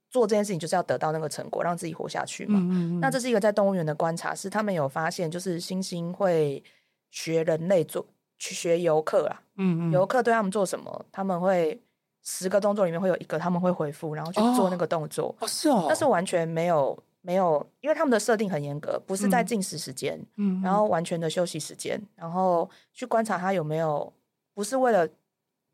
[0.09, 2.59] 做这件事情就是要得到那个成果，让自己活下去嘛。
[2.59, 2.99] 嗯嗯嗯。
[2.99, 6.63] 那这是一个在动物园的观察，是他们有发现，就是猩猩会。
[7.11, 8.05] 学人类做
[8.37, 11.81] 去学游客啊，嗯嗯，游客对他们做什么，他们会
[12.21, 15.35] 十个动作里面会有一个他们会回复，然后去做那个动作。
[15.39, 24.11] 哦，是哦，但是完全没有没有，因为他们的设定很严格，不是在进食时间，嗯，然后完全的休息时间，然后去观察他有没有，
[24.53, 25.07] 不是为了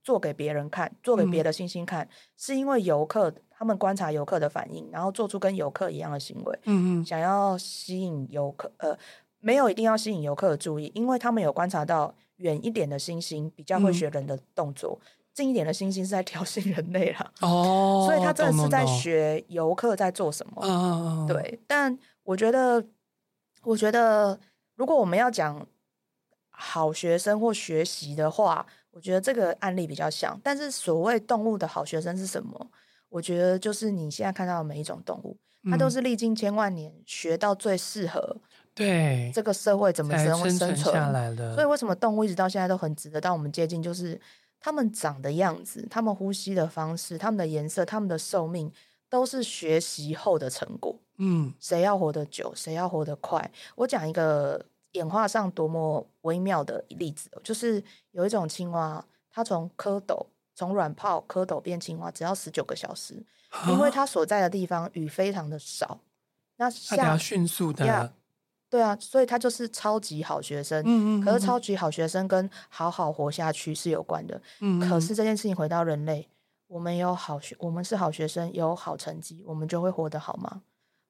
[0.04, 8.98] 做给别人看，做给别的猩猩看，是因为游客他们观察游客的反应，然后做出跟游客一样的行为，嗯嗯，想要吸引游客，呃。
[9.42, 17.32] 没有一定要吸引游客的注意，因为他们有观察到远一点的猩猩比较会学人的动作，嗯、近一点的星星是在挑衅人类啦。
[17.42, 20.66] 哦， 所以他真的是在学游客在做什么。
[20.66, 22.84] 哦、对，但我觉得，
[23.62, 24.40] 我觉得
[24.76, 25.68] 如果我们要讲
[26.50, 30.40] 好学生或学习的话，我觉得这个案例比较像。
[30.42, 32.68] 但是所谓动物的好学生是什么？
[33.10, 35.38] 我觉得就是你现在看到的每一种动物，
[35.70, 38.38] 它都是历经千万年学到最适合。
[38.74, 41.54] 对这个社会怎么生生存下来的？
[41.56, 43.82] 所以为什么动物一直到现在都很值得到我们接近？
[43.82, 44.20] 就是
[44.66, 48.72] 它们长的样子、他们呼吸的方式、他们的颜色、他们的寿命，
[49.08, 51.00] 都是学习后的成果。
[51.18, 53.52] 嗯，谁要活得久，谁要活得快？
[53.76, 60.26] 我讲一个演化上多么微妙的例子，就是有一种青蛙，它从蝌蚪
[60.56, 63.24] 从卵泡蝌蚪变青蛙，只要十九个小时，
[63.68, 66.00] 因为它所在的地方雨非常的少。
[66.56, 68.12] 那它比较迅速的。
[68.76, 70.84] 对啊，所以他就是超级好学生。
[70.86, 71.24] 嗯嗯。
[71.24, 74.42] 可是超级好学生跟好好活下去是有关的。
[74.60, 74.82] 嗯。
[74.82, 76.28] 可是这件事情回到人类，
[76.68, 80.62] 我们有好学，我们是好学生，有好成绩，我们就会活得好吗？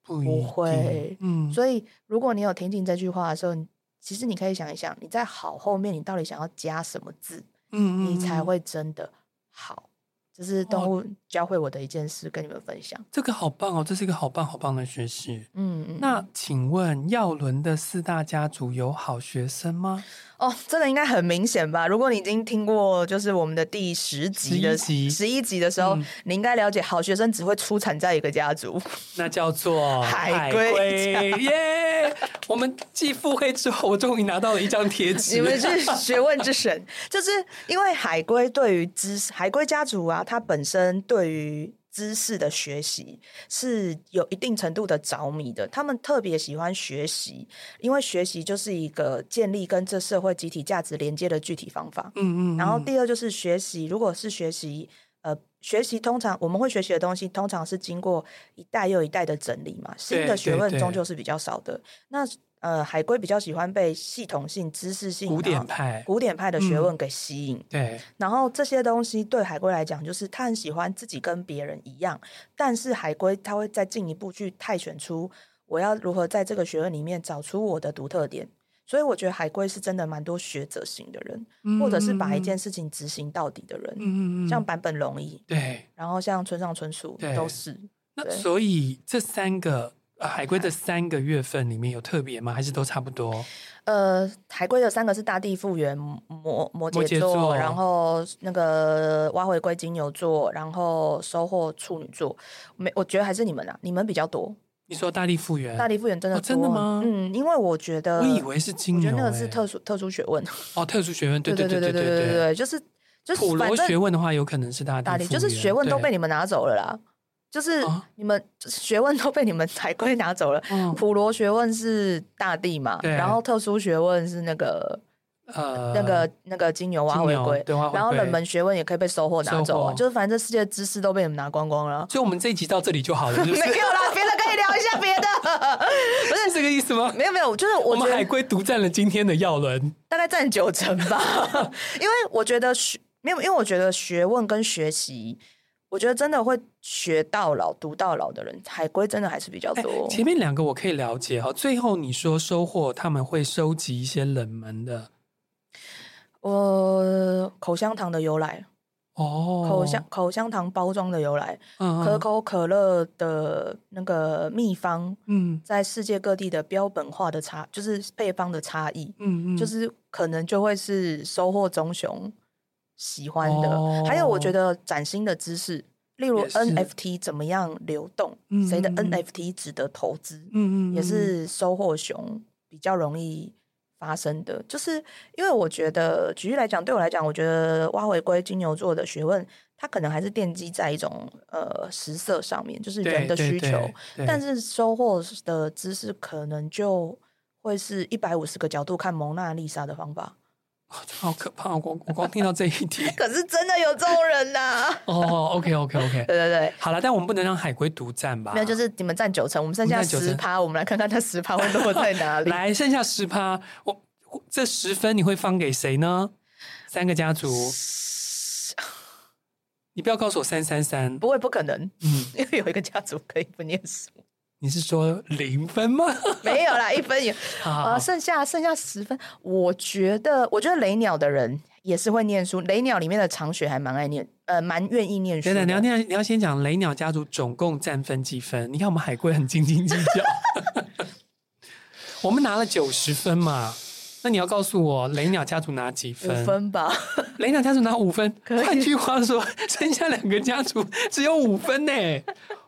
[0.03, 1.17] 不，不会。
[1.21, 1.51] 嗯。
[1.51, 3.55] 所以如果你有听进这句话的时候，
[3.99, 7.43] 其实你可以想一想，你在好后面，你到底想要加什么字？
[7.71, 9.11] 嗯，你才会真的
[9.49, 9.89] 好。
[10.35, 12.99] 这是动物教会我的一件事，跟你们分享。
[13.11, 15.47] 这个好棒哦，这是一个好棒好棒的学习。
[15.53, 15.97] 嗯嗯。
[16.01, 20.03] 那请问耀伦的四大家族有好学生吗？
[20.37, 21.87] 哦，这个应该很明显吧？
[21.87, 28.81] 如果你已经听过，就是我们的第十集的十一集，十一集的时候，嗯、你应该了解，好学生只会出产在一个家族，
[29.15, 31.31] 那叫做 海龟。
[31.41, 32.13] 耶!
[32.47, 35.35] 我们继腹黑之后，我终于拿到了一张贴纸。
[35.35, 37.31] 你们是 学问之神，就是
[37.67, 41.75] 因为海龟对于知识，海龟家族啊，它本身对于。
[41.95, 47.47] 知识的学习是有一定程度的着迷的，他们特别喜欢学习，
[47.79, 52.11] 因为学习就是一个建立跟这社会集体价值连接的具体方法。
[52.15, 52.57] 嗯嗯。
[52.57, 54.89] 然后第二就是学习，如果是学习，
[55.21, 61.81] 呃，学习通常我们会学习的东西，通常是经过一代又一代的整理嘛，新的学问终究是比较少的。
[62.09, 62.27] 那
[62.65, 67.57] 呃，海龟比较喜欢被系统性、知识性、古典派、古典派的学问给吸引。
[67.57, 72.19] 嗯、对，然后这些东西对海龟来讲，就是他很喜欢自己跟别人一样，
[72.55, 75.29] 但是海龟他会再进一步去泰选出
[75.67, 78.49] 我要如何在这个学问里面找出我的独特点。
[78.83, 83.95] 所以我觉得海龟是真的蛮多学者型的人，嗯、或者是把一件事情执行到底的人。
[83.99, 87.79] 嗯嗯，像版本容易，对，然后像村上春树，对都是。
[88.15, 89.93] 那所以这三个。
[90.17, 92.53] 呃，海龟的三个月份里面有特别吗？
[92.53, 93.43] 还是都差不多？
[93.83, 102.35] 呃，海龟的三个是大地复原摩摩羯座，座然后那个挖回归金牛座，然后收获处女座。
[102.77, 104.55] 没，我觉得还是你们啊，你们比较多。
[104.87, 107.01] 你说大地复原，大地复原真的、哦、真的吗？
[107.03, 110.43] 嗯，因为我觉得，我以为是金牛，我觉得那个是特殊特殊学问。
[110.75, 112.79] 哦，特殊学问，对对对对对对对对对，就是
[113.23, 116.97] 就是普罗学问的话，有可能是大地大地，就是学问都被你们拿走了啦。
[117.55, 117.81] 就是
[118.15, 120.61] 你们学问都被你们海龟拿走了。
[120.97, 124.99] 普罗学问是大地嘛，然后特殊学问是那个
[125.53, 132.05] 呃那个那个金牛蛙回归，然后冷门学问也可以被收获拿走，就是反正这世界的知识都被你们拿光光了。
[132.09, 135.27] 所以我们这一集到这里就好了， 没有啦，别的可以聊一下别的，
[136.29, 137.13] 不是这个意思吗？
[137.15, 141.21] 没有没有，就是我们海龟独占了今天的药轮，大概占九成吧。
[142.01, 145.39] 因为我觉得学没有，因为我觉得学问跟学习。
[145.95, 150.05] 我觉得真的会学到老、读到老的人，海归真的还是比较多。
[150.09, 155.07] 前面两个我可以了解哈，最后你说收获他们会收集一些冷门的，
[156.41, 158.65] 呃，口香糖的由来
[159.13, 162.03] 哦，口香口香糖包装的由来，嗯。
[162.03, 165.61] 可口可乐的那个秘方，嗯。
[165.63, 172.29] 在世界各地的标本化的差，就是配方的差异，嗯嗯，就是可能就会是收获棕熊
[172.95, 173.69] 喜欢的。
[173.69, 175.83] 哦还有，我觉得崭新的知识，
[176.17, 183.53] 例如 NFT 怎么样流动，嗯谁的 NFT 值得投资，嗯嗯也是收获熊比较容易
[183.99, 184.63] 发生的。
[184.67, 185.03] 就是
[185.37, 189.45] 因为我觉得，举例来讲，对我来讲，我觉得挖回归金牛座的学问，
[189.77, 193.77] 它可能还是奠基在一种呃实色上面，就是人的需求。，
[194.25, 197.17] 但是收获的知识可能就
[197.61, 200.37] 会是一百五十个角度看蒙娜丽莎的方法。
[201.19, 201.73] 好可怕！
[201.73, 205.01] 我光我光听到这一题， 可是真的有这种人呐、啊！
[205.05, 208.53] 哦，OK OK OK，对对对，好了，但我们不能让海龟独占吧？
[208.53, 212.49] 没有，就是你们占九成，我们剩下十趴，我们来看看他十趴会落在 哪里。
[212.49, 214.01] 来，剩下十趴，我
[214.49, 216.29] 这十分你会放给谁呢？
[216.87, 217.49] 三个家族，
[219.93, 224.09] 你不要告诉我三三三，不会，不可能，嗯，因为有一个家族可以不念书。
[224.59, 226.05] 你是说零分吗？
[226.41, 227.31] 没有啦，一分也
[227.63, 229.17] 啊、呃，剩下剩下十分。
[229.41, 232.61] 我觉得，我觉得雷鸟的人也是会念书。
[232.61, 235.49] 雷鸟里面的长雪还蛮爱念，呃，蛮愿意念书。
[235.49, 238.71] 等等，你要念，你要先讲雷鸟家族总共占分几分？
[238.73, 240.83] 你看我们海龟很斤斤计较，
[242.23, 243.73] 我们拿了九十分嘛。
[244.23, 246.41] 那你要告诉我雷鸟家族拿几分？
[246.41, 246.91] 五分吧。
[247.37, 248.33] 雷鸟家族拿五分。
[248.47, 251.91] 换句话说，剩下两个家族只有五分呢。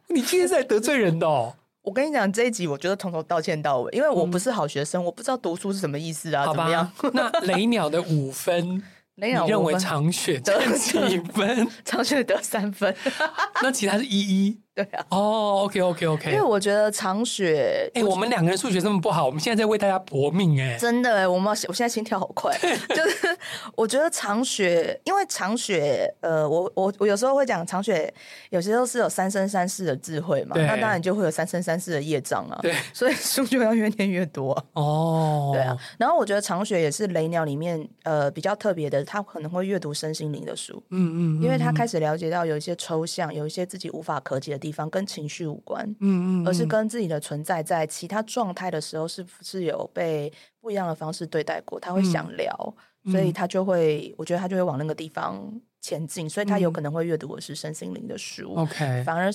[0.10, 1.56] 你今天是在得罪人的哦。
[1.88, 6.46] 我跟你讲，这一集我觉得从头道歉到尾，因为我不是好学生，嗯、我不知道读书是什么意思啊。
[6.46, 6.92] 好，怎么样？
[7.14, 8.84] 那雷鸟的五分，
[9.16, 11.66] 雷认为长雪得几分？
[11.86, 12.94] 长雪得三分，
[13.64, 14.60] 那其他是一一。
[14.78, 16.30] 对啊，哦、okay.
[16.30, 22.56] 因为我觉得长雪，哎、欸，我们两个人数学这么不好，我们现在在为大家搏命、欸，哎，真的、欸，我们我现在心跳好快，
[22.96, 23.36] 就是
[23.76, 28.14] 我觉得长雪，因为长雪，呃，我我我有时候会讲长雪，
[28.52, 45.48] 有些时候是有三生三世的智慧嘛，那当然就会有三生三世的业障啊，对，所以书就要越念越多、啊，哦，对啊，然后我觉得长雪也是雷鸟里面呃比较特别的，他可能会阅读身心灵的书，嗯嗯，嗯，因为他开始了解到有一些抽象，有一些自己无法可解的地方，跟情绪。
[45.48, 51.80] 无关，嗯，嗯嗯，而是跟自己的存在在其他状态的时候，是不是有被不一样的方式对待过？
[51.80, 55.50] 他会想聊，嗯、所以他就会，我觉得他就会往那个地方
[55.80, 58.56] 前进，所以他有可能会阅读的是身心灵的书。
[58.56, 59.32] OK，、嗯、反而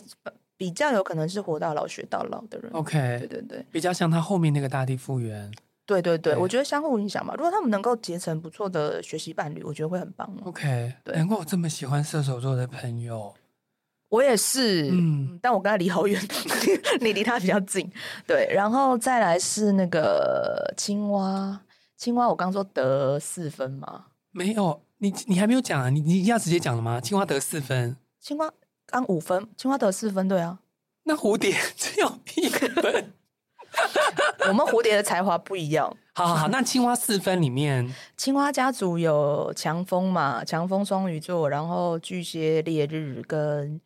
[0.57, 2.71] 比较有可能是活到老学到老的人。
[2.73, 5.51] OK，对对对，比较像他后面那个大地复原。
[5.87, 7.35] 对对对，对我觉得相互影响嘛。
[7.37, 10.31] 如果他们能够结成不错的学习伴侣，我觉得会很棒。
[10.45, 13.33] OK，对，难怪我这么喜欢射手座的朋友。
[14.13, 16.21] 我也是，嗯，但我跟他离好远，
[17.01, 17.91] 你 离他比较近，
[18.27, 18.47] 对。
[18.53, 21.59] 然后再来是那个青蛙，
[21.97, 24.05] 青蛙我刚说得四分吗？
[24.31, 25.89] 没有，你你还没有讲啊？
[25.89, 27.01] 你你要直接讲了吗？
[27.01, 28.53] 青蛙得四分，青蛙
[28.85, 30.59] 刚五分，青蛙得四分，对啊。
[31.05, 33.15] 那蝴蝶 只有一分，
[34.47, 35.91] 我们蝴蝶的才华不一样。
[36.13, 40.45] 好好好，那青蛙四分里面，青蛙家族有强风嘛？
[40.45, 43.81] 强风双鱼座，然后巨蟹烈日跟。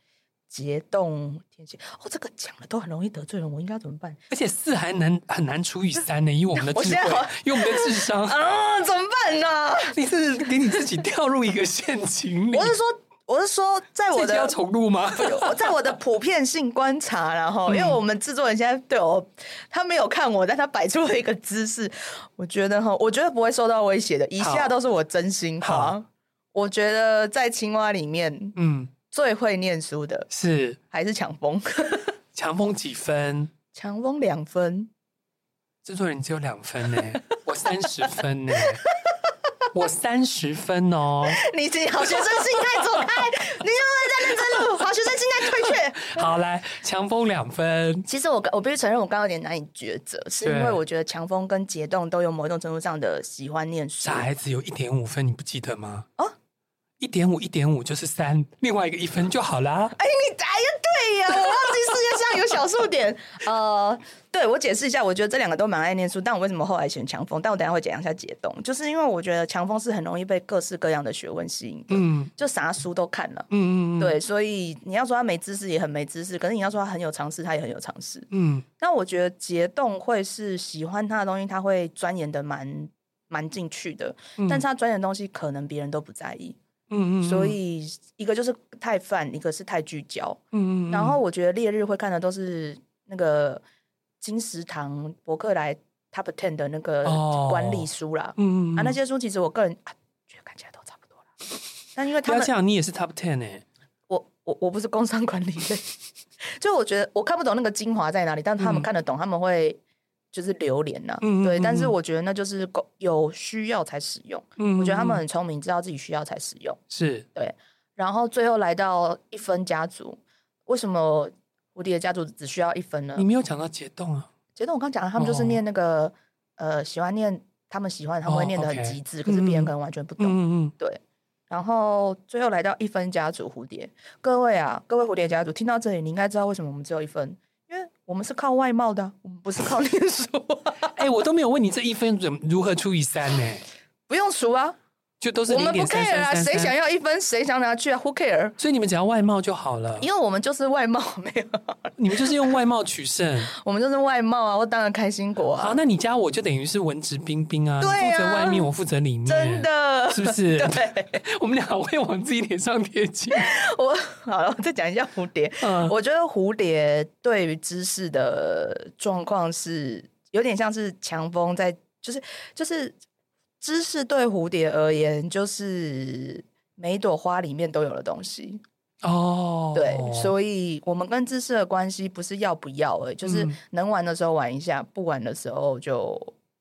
[0.64, 4.16] 节动天气哦，这个讲了都很容易得罪人，我应该怎么办？
[4.30, 9.76] 而且四还难很难除以三呢， 以我们的智慧，以我们的智商 啊，怎么办呢、啊？
[9.94, 12.56] 你是给你自己掉入一个陷阱里？
[12.56, 12.86] 我是说，
[13.26, 15.12] 我是说，在我的要重录吗？
[15.42, 19.24] 我在我的普遍性观察，然后 因为我们制作人现在对我，
[19.68, 21.90] 他没有看我，但他摆出了一个姿势，
[22.36, 24.26] 我觉得哈，我觉得不会受到威胁的。
[24.28, 26.02] 以下都是我真心话，
[26.52, 28.88] 我觉得在青蛙里面，嗯。
[29.16, 31.58] 最会念书的是还是强风？
[32.34, 33.48] 强风几分？
[33.72, 34.90] 强风两分。
[35.82, 37.02] 制作人只有两分呢，
[37.46, 38.52] 我三十分呢，
[39.72, 41.26] 我三十分哦。
[41.56, 46.20] 你这好学生心态走开，你又在认真录，好学生心态退却。
[46.20, 48.04] 好来，强风两分。
[48.04, 53.96] 其实我我必须承认，我刚刚有点难以抉择，是因为我觉得强风跟节动都有某一种程度上的喜欢念书。
[53.98, 56.04] 傻孩子有一点五分，你不记得吗？
[56.18, 56.30] 哦。
[56.98, 59.90] 一点五，一点五就是三，另外一个一分就好啦。
[59.98, 63.14] 哎，你哎呀，对呀，我忘记世界上有小数点。
[63.46, 63.98] 呃，
[64.30, 67.40] 对，我解释一下，我觉得这两个都蛮爱念书，但我为什么后来选强风？
[67.42, 78.62] 但我等一下会讲一下解冻，就是因为我觉得强风是很容易被各式各样的学问吸引的，嗯，就啥书都看了，嗯嗯，对，所以你要说他没知识也很没知识，可是你要说他很有常识，他也很有常识，嗯。
[78.80, 82.88] 那我觉得解冻会是喜欢他的东西，他会钻研的蛮
[83.28, 86.56] 蛮进去的，嗯、但是他钻研的东西可能别人都不在意。
[86.90, 90.36] 嗯嗯，所以一个就是太泛，一个是太聚焦。
[90.52, 92.76] 嗯嗯，然后我觉得烈日会看的都是
[93.06, 93.60] 那个
[94.20, 95.74] 金石堂博客来
[96.12, 97.04] Top Ten 的那个
[97.48, 98.32] 管理书啦。
[98.36, 99.92] 嗯嗯，啊，那些书其实我个人、啊、
[100.28, 101.24] 觉得看起来都差不多了。
[101.94, 103.66] 但因为他们这样，你也是 top ten 哎、欸。
[104.08, 105.76] 我我我不是工商管理类，
[106.60, 109.76] 就我觉得我看不懂那个精华在哪里，但他们看得懂，嗯、他们会
[110.36, 111.18] 就是榴莲呐、啊。
[111.22, 112.68] 嗯，对，但是我觉得那就是
[112.98, 114.42] 有需要才使用。
[114.58, 116.76] 嗯，我觉得他们很聪明，知道自己需要才使用。
[116.90, 117.54] 是对。
[117.94, 120.18] 然后最后来到一分家族，
[120.66, 121.26] 为什么
[121.74, 123.14] 蝴蝶家族只需要一分呢？
[123.16, 124.30] 你没有讲到解冻啊？
[124.54, 126.12] 解冻我刚讲了，他们就是念那个、哦、
[126.56, 130.26] 呃，喜欢念他们喜欢，他们会念的很极致，哦 okay、可是别人可能完全不懂。
[130.26, 131.00] 嗯嗯，对。
[131.48, 133.88] 然后最后来到一分家族蝴蝶，
[134.20, 137.34] 各位啊，各位蝴蝶家族，听到这里，你应该知道为什么我们只有一分，
[138.06, 140.24] 我们是靠外貌的，我们不是靠念书。
[140.96, 143.52] 哎、欸，我都没有问你这一分怎如何除以三呢？
[144.06, 144.74] 不用数啊。
[145.18, 148.52] 就都是我们不 care 啊，谁想要一分，谁想拿去啊？Who care？
[148.58, 151.44] 所以你们只要外貌就好了，因为我们就是外貌，没有
[151.96, 154.56] 你们就是用外貌取胜， 我们就是外貌啊！
[154.56, 155.68] 我当然开心果啊！
[155.68, 160.58] 好，那你加我就等于是文质彬彬啊，对啊，你负责外面，我负责里面，真的是不是？
[160.68, 163.32] 对， 我们俩会往自己脸上贴金。
[163.78, 165.50] 我好了，我再讲一下蝴蝶。
[165.62, 172.22] 嗯，我觉得蝴蝶对于知识的状况是有点像是强风在，就是
[172.54, 172.94] 就是。
[173.60, 176.44] 知识对蝴蝶而言，就是
[176.74, 178.60] 每一朵花里面都有的东西
[179.02, 179.72] 哦。
[179.74, 186.20] 对，所以我们跟知识的关系不是要不要而已，就是能玩的时候玩一下，不玩的时候就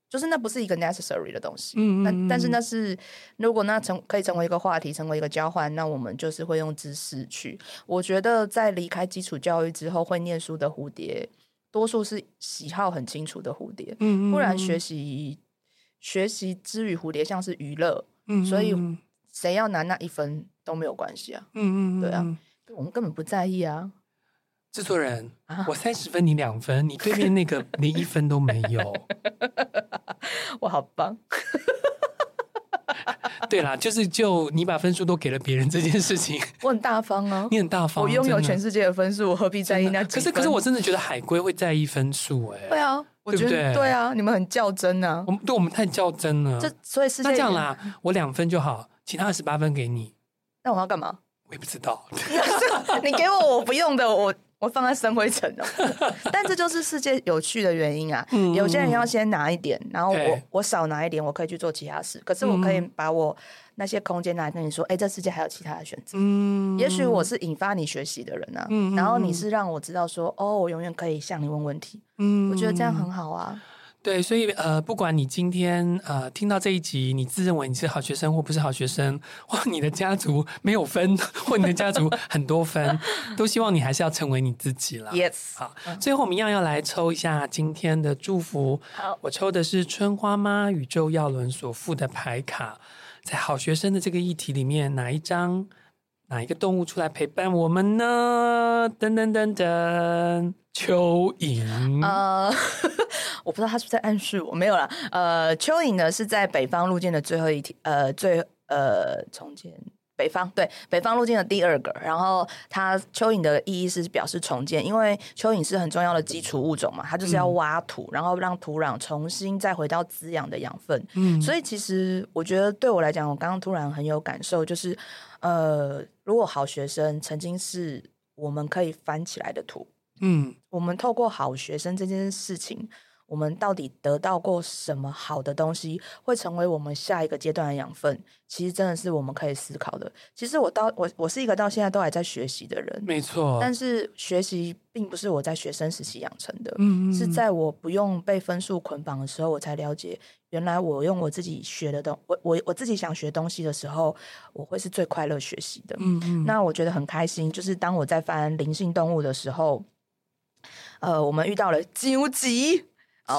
[0.09, 1.75] 就是那不是一个 necessary 的东西。
[1.77, 2.97] 嗯，嗯，那但是那是
[3.37, 7.59] 如果那成可以成为一个话题，成为一个交换，那我们就是会用知识去。
[7.85, 11.27] 我觉得在离开基础教育之后，会念书的蝴蝶，
[11.71, 13.95] 多数是喜好很清楚的蝴蝶。
[13.99, 15.37] 嗯，不然学习。
[16.05, 18.75] 学习之于蝴蝶像是娱乐，嗯，所以
[19.33, 22.23] 谁要拿那一分都没有关系啊，嗯嗯，对啊，
[22.77, 23.91] 我们根本不在意啊。
[24.71, 28.93] 制作人，啊、我三十分，你两分，你对面那个 连一分都没有，
[30.61, 31.17] 我好棒。
[33.49, 40.03] 对啦，就是就你把分数都给了别人这件事情， 我很大方啊，你很大方，我拥有全世界的分数，我何必在意那？
[40.03, 43.03] 可是可是我真的觉得海龟会在意分数哎，对啊。
[43.25, 45.23] 我觉得对，啊，你们很较真啊！
[45.25, 46.59] 我们对我们太较真了。
[46.61, 50.13] 这所以是那这样啦，我两分就好，其他二十八分给你。
[50.63, 51.19] 那我要干嘛？
[51.49, 52.05] 我也不知道。
[53.03, 55.65] 你给我我不用的，我我放在生灰尘哦。
[56.31, 58.25] 但这就是世界有趣的原因啊！
[58.31, 62.21] 嗯、有些人要先拿一点，然后我我少拿一点，我可以去做其他事。
[62.23, 63.35] 可是我可以把我。
[63.75, 66.17] 那些空间来跟你说，哎、欸，这世界还有其他的选择。
[66.19, 68.65] 嗯，也许我是引发你学习的人啊。
[68.69, 72.01] 嗯，然后你是让我知道说，哦，我永远可以向你问问题。
[72.17, 73.61] 嗯，我觉得这样很好啊。
[74.01, 82.99] 对，所以呃，不管你今天呃听到这一集，你自认为你是好学生或不是好学生，或你的家族没有分，或你的家族很多分，
[83.35, 85.11] 都希望你还是要成为你自己了。
[85.11, 85.55] Yes。
[85.55, 88.79] 好，最后我们一样要来抽一下今天的祝福。
[88.93, 92.79] 好，我抽的是春花妈宇宙耀轮所附的牌卡。
[93.25, 95.67] 在好学生的这个议题里面，哪一张、
[96.27, 98.87] 哪一个动物出来陪伴我们呢？
[98.99, 102.05] 噔噔噔噔，蚯蚓。
[102.05, 102.53] 呃，
[103.43, 104.87] 我不知道他是不是在暗示我，没有了。
[105.11, 109.73] 呃，蚯蚓呢是在北方路径的最后一题，呃，最呃从前。
[110.15, 121.05] 北方对北方路径的第二个，然后它蚯蚓的意义是表示重建，因为蚯蚓是很重要的基础物种嘛，它就是要挖土，嗯、然后让土壤重新再回到滋养的养分。
[121.13, 124.97] 嗯，所以其实我觉得对我来讲，我刚刚突然很有感受，就是
[125.41, 128.03] 呃，如果好学生曾经是
[128.35, 129.87] 我们可以翻起来的土，
[130.21, 132.89] 嗯，我们透过好学生这件事情。
[133.27, 138.23] 我们到底得到过什么好的东西，会成为我们下一个阶段的养分？
[138.47, 140.11] 其实真的是我们可以思考的。
[140.35, 143.57] 其实我到我我是一个到现在都还在学习的人，没错。
[143.59, 150.19] 但是学习并不是我在学生时期养成的，嗯嗯，是在我不用被分数捆绑的时候，我才了解，
[150.51, 154.15] 原来我用我自己学的东，我我我自己想学东西的时候，
[154.53, 155.95] 我会是最快乐学习的。
[155.99, 156.45] 嗯嗯。
[156.45, 159.83] 那我觉得很开心，就是当我在翻灵性动物的时候，
[160.99, 162.85] 呃，我们遇到了荆棘。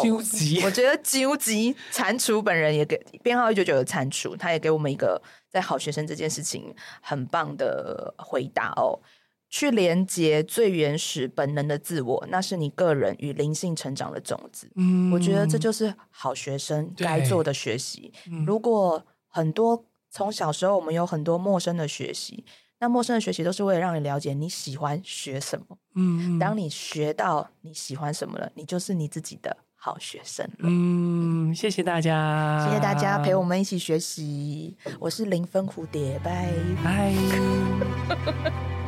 [0.03, 9.01] 究极，我觉得纠集蟾蜍本人也给编号一九九的蟾蜍，他也给我们一个在好学生这件事情很棒的回答哦。
[9.49, 14.68] 去连接最原始本能的自我，那是你个人与灵性成长的种子。
[14.74, 18.12] 嗯，我觉得这就是好学生该做的学习。
[18.28, 22.45] 嗯，如果很多从小时候我们有很多陌生的学习，
[22.80, 25.78] 那陌生的学习都是为了让你了解你喜欢学什么。
[25.95, 29.57] 嗯，当你学到你喜欢什么了，你就是你自己的。
[29.87, 34.76] 好学生，嗯，谢谢大家，谢谢大家陪我们一起学习。
[34.99, 37.14] 我是零分蝴蝶，拜拜。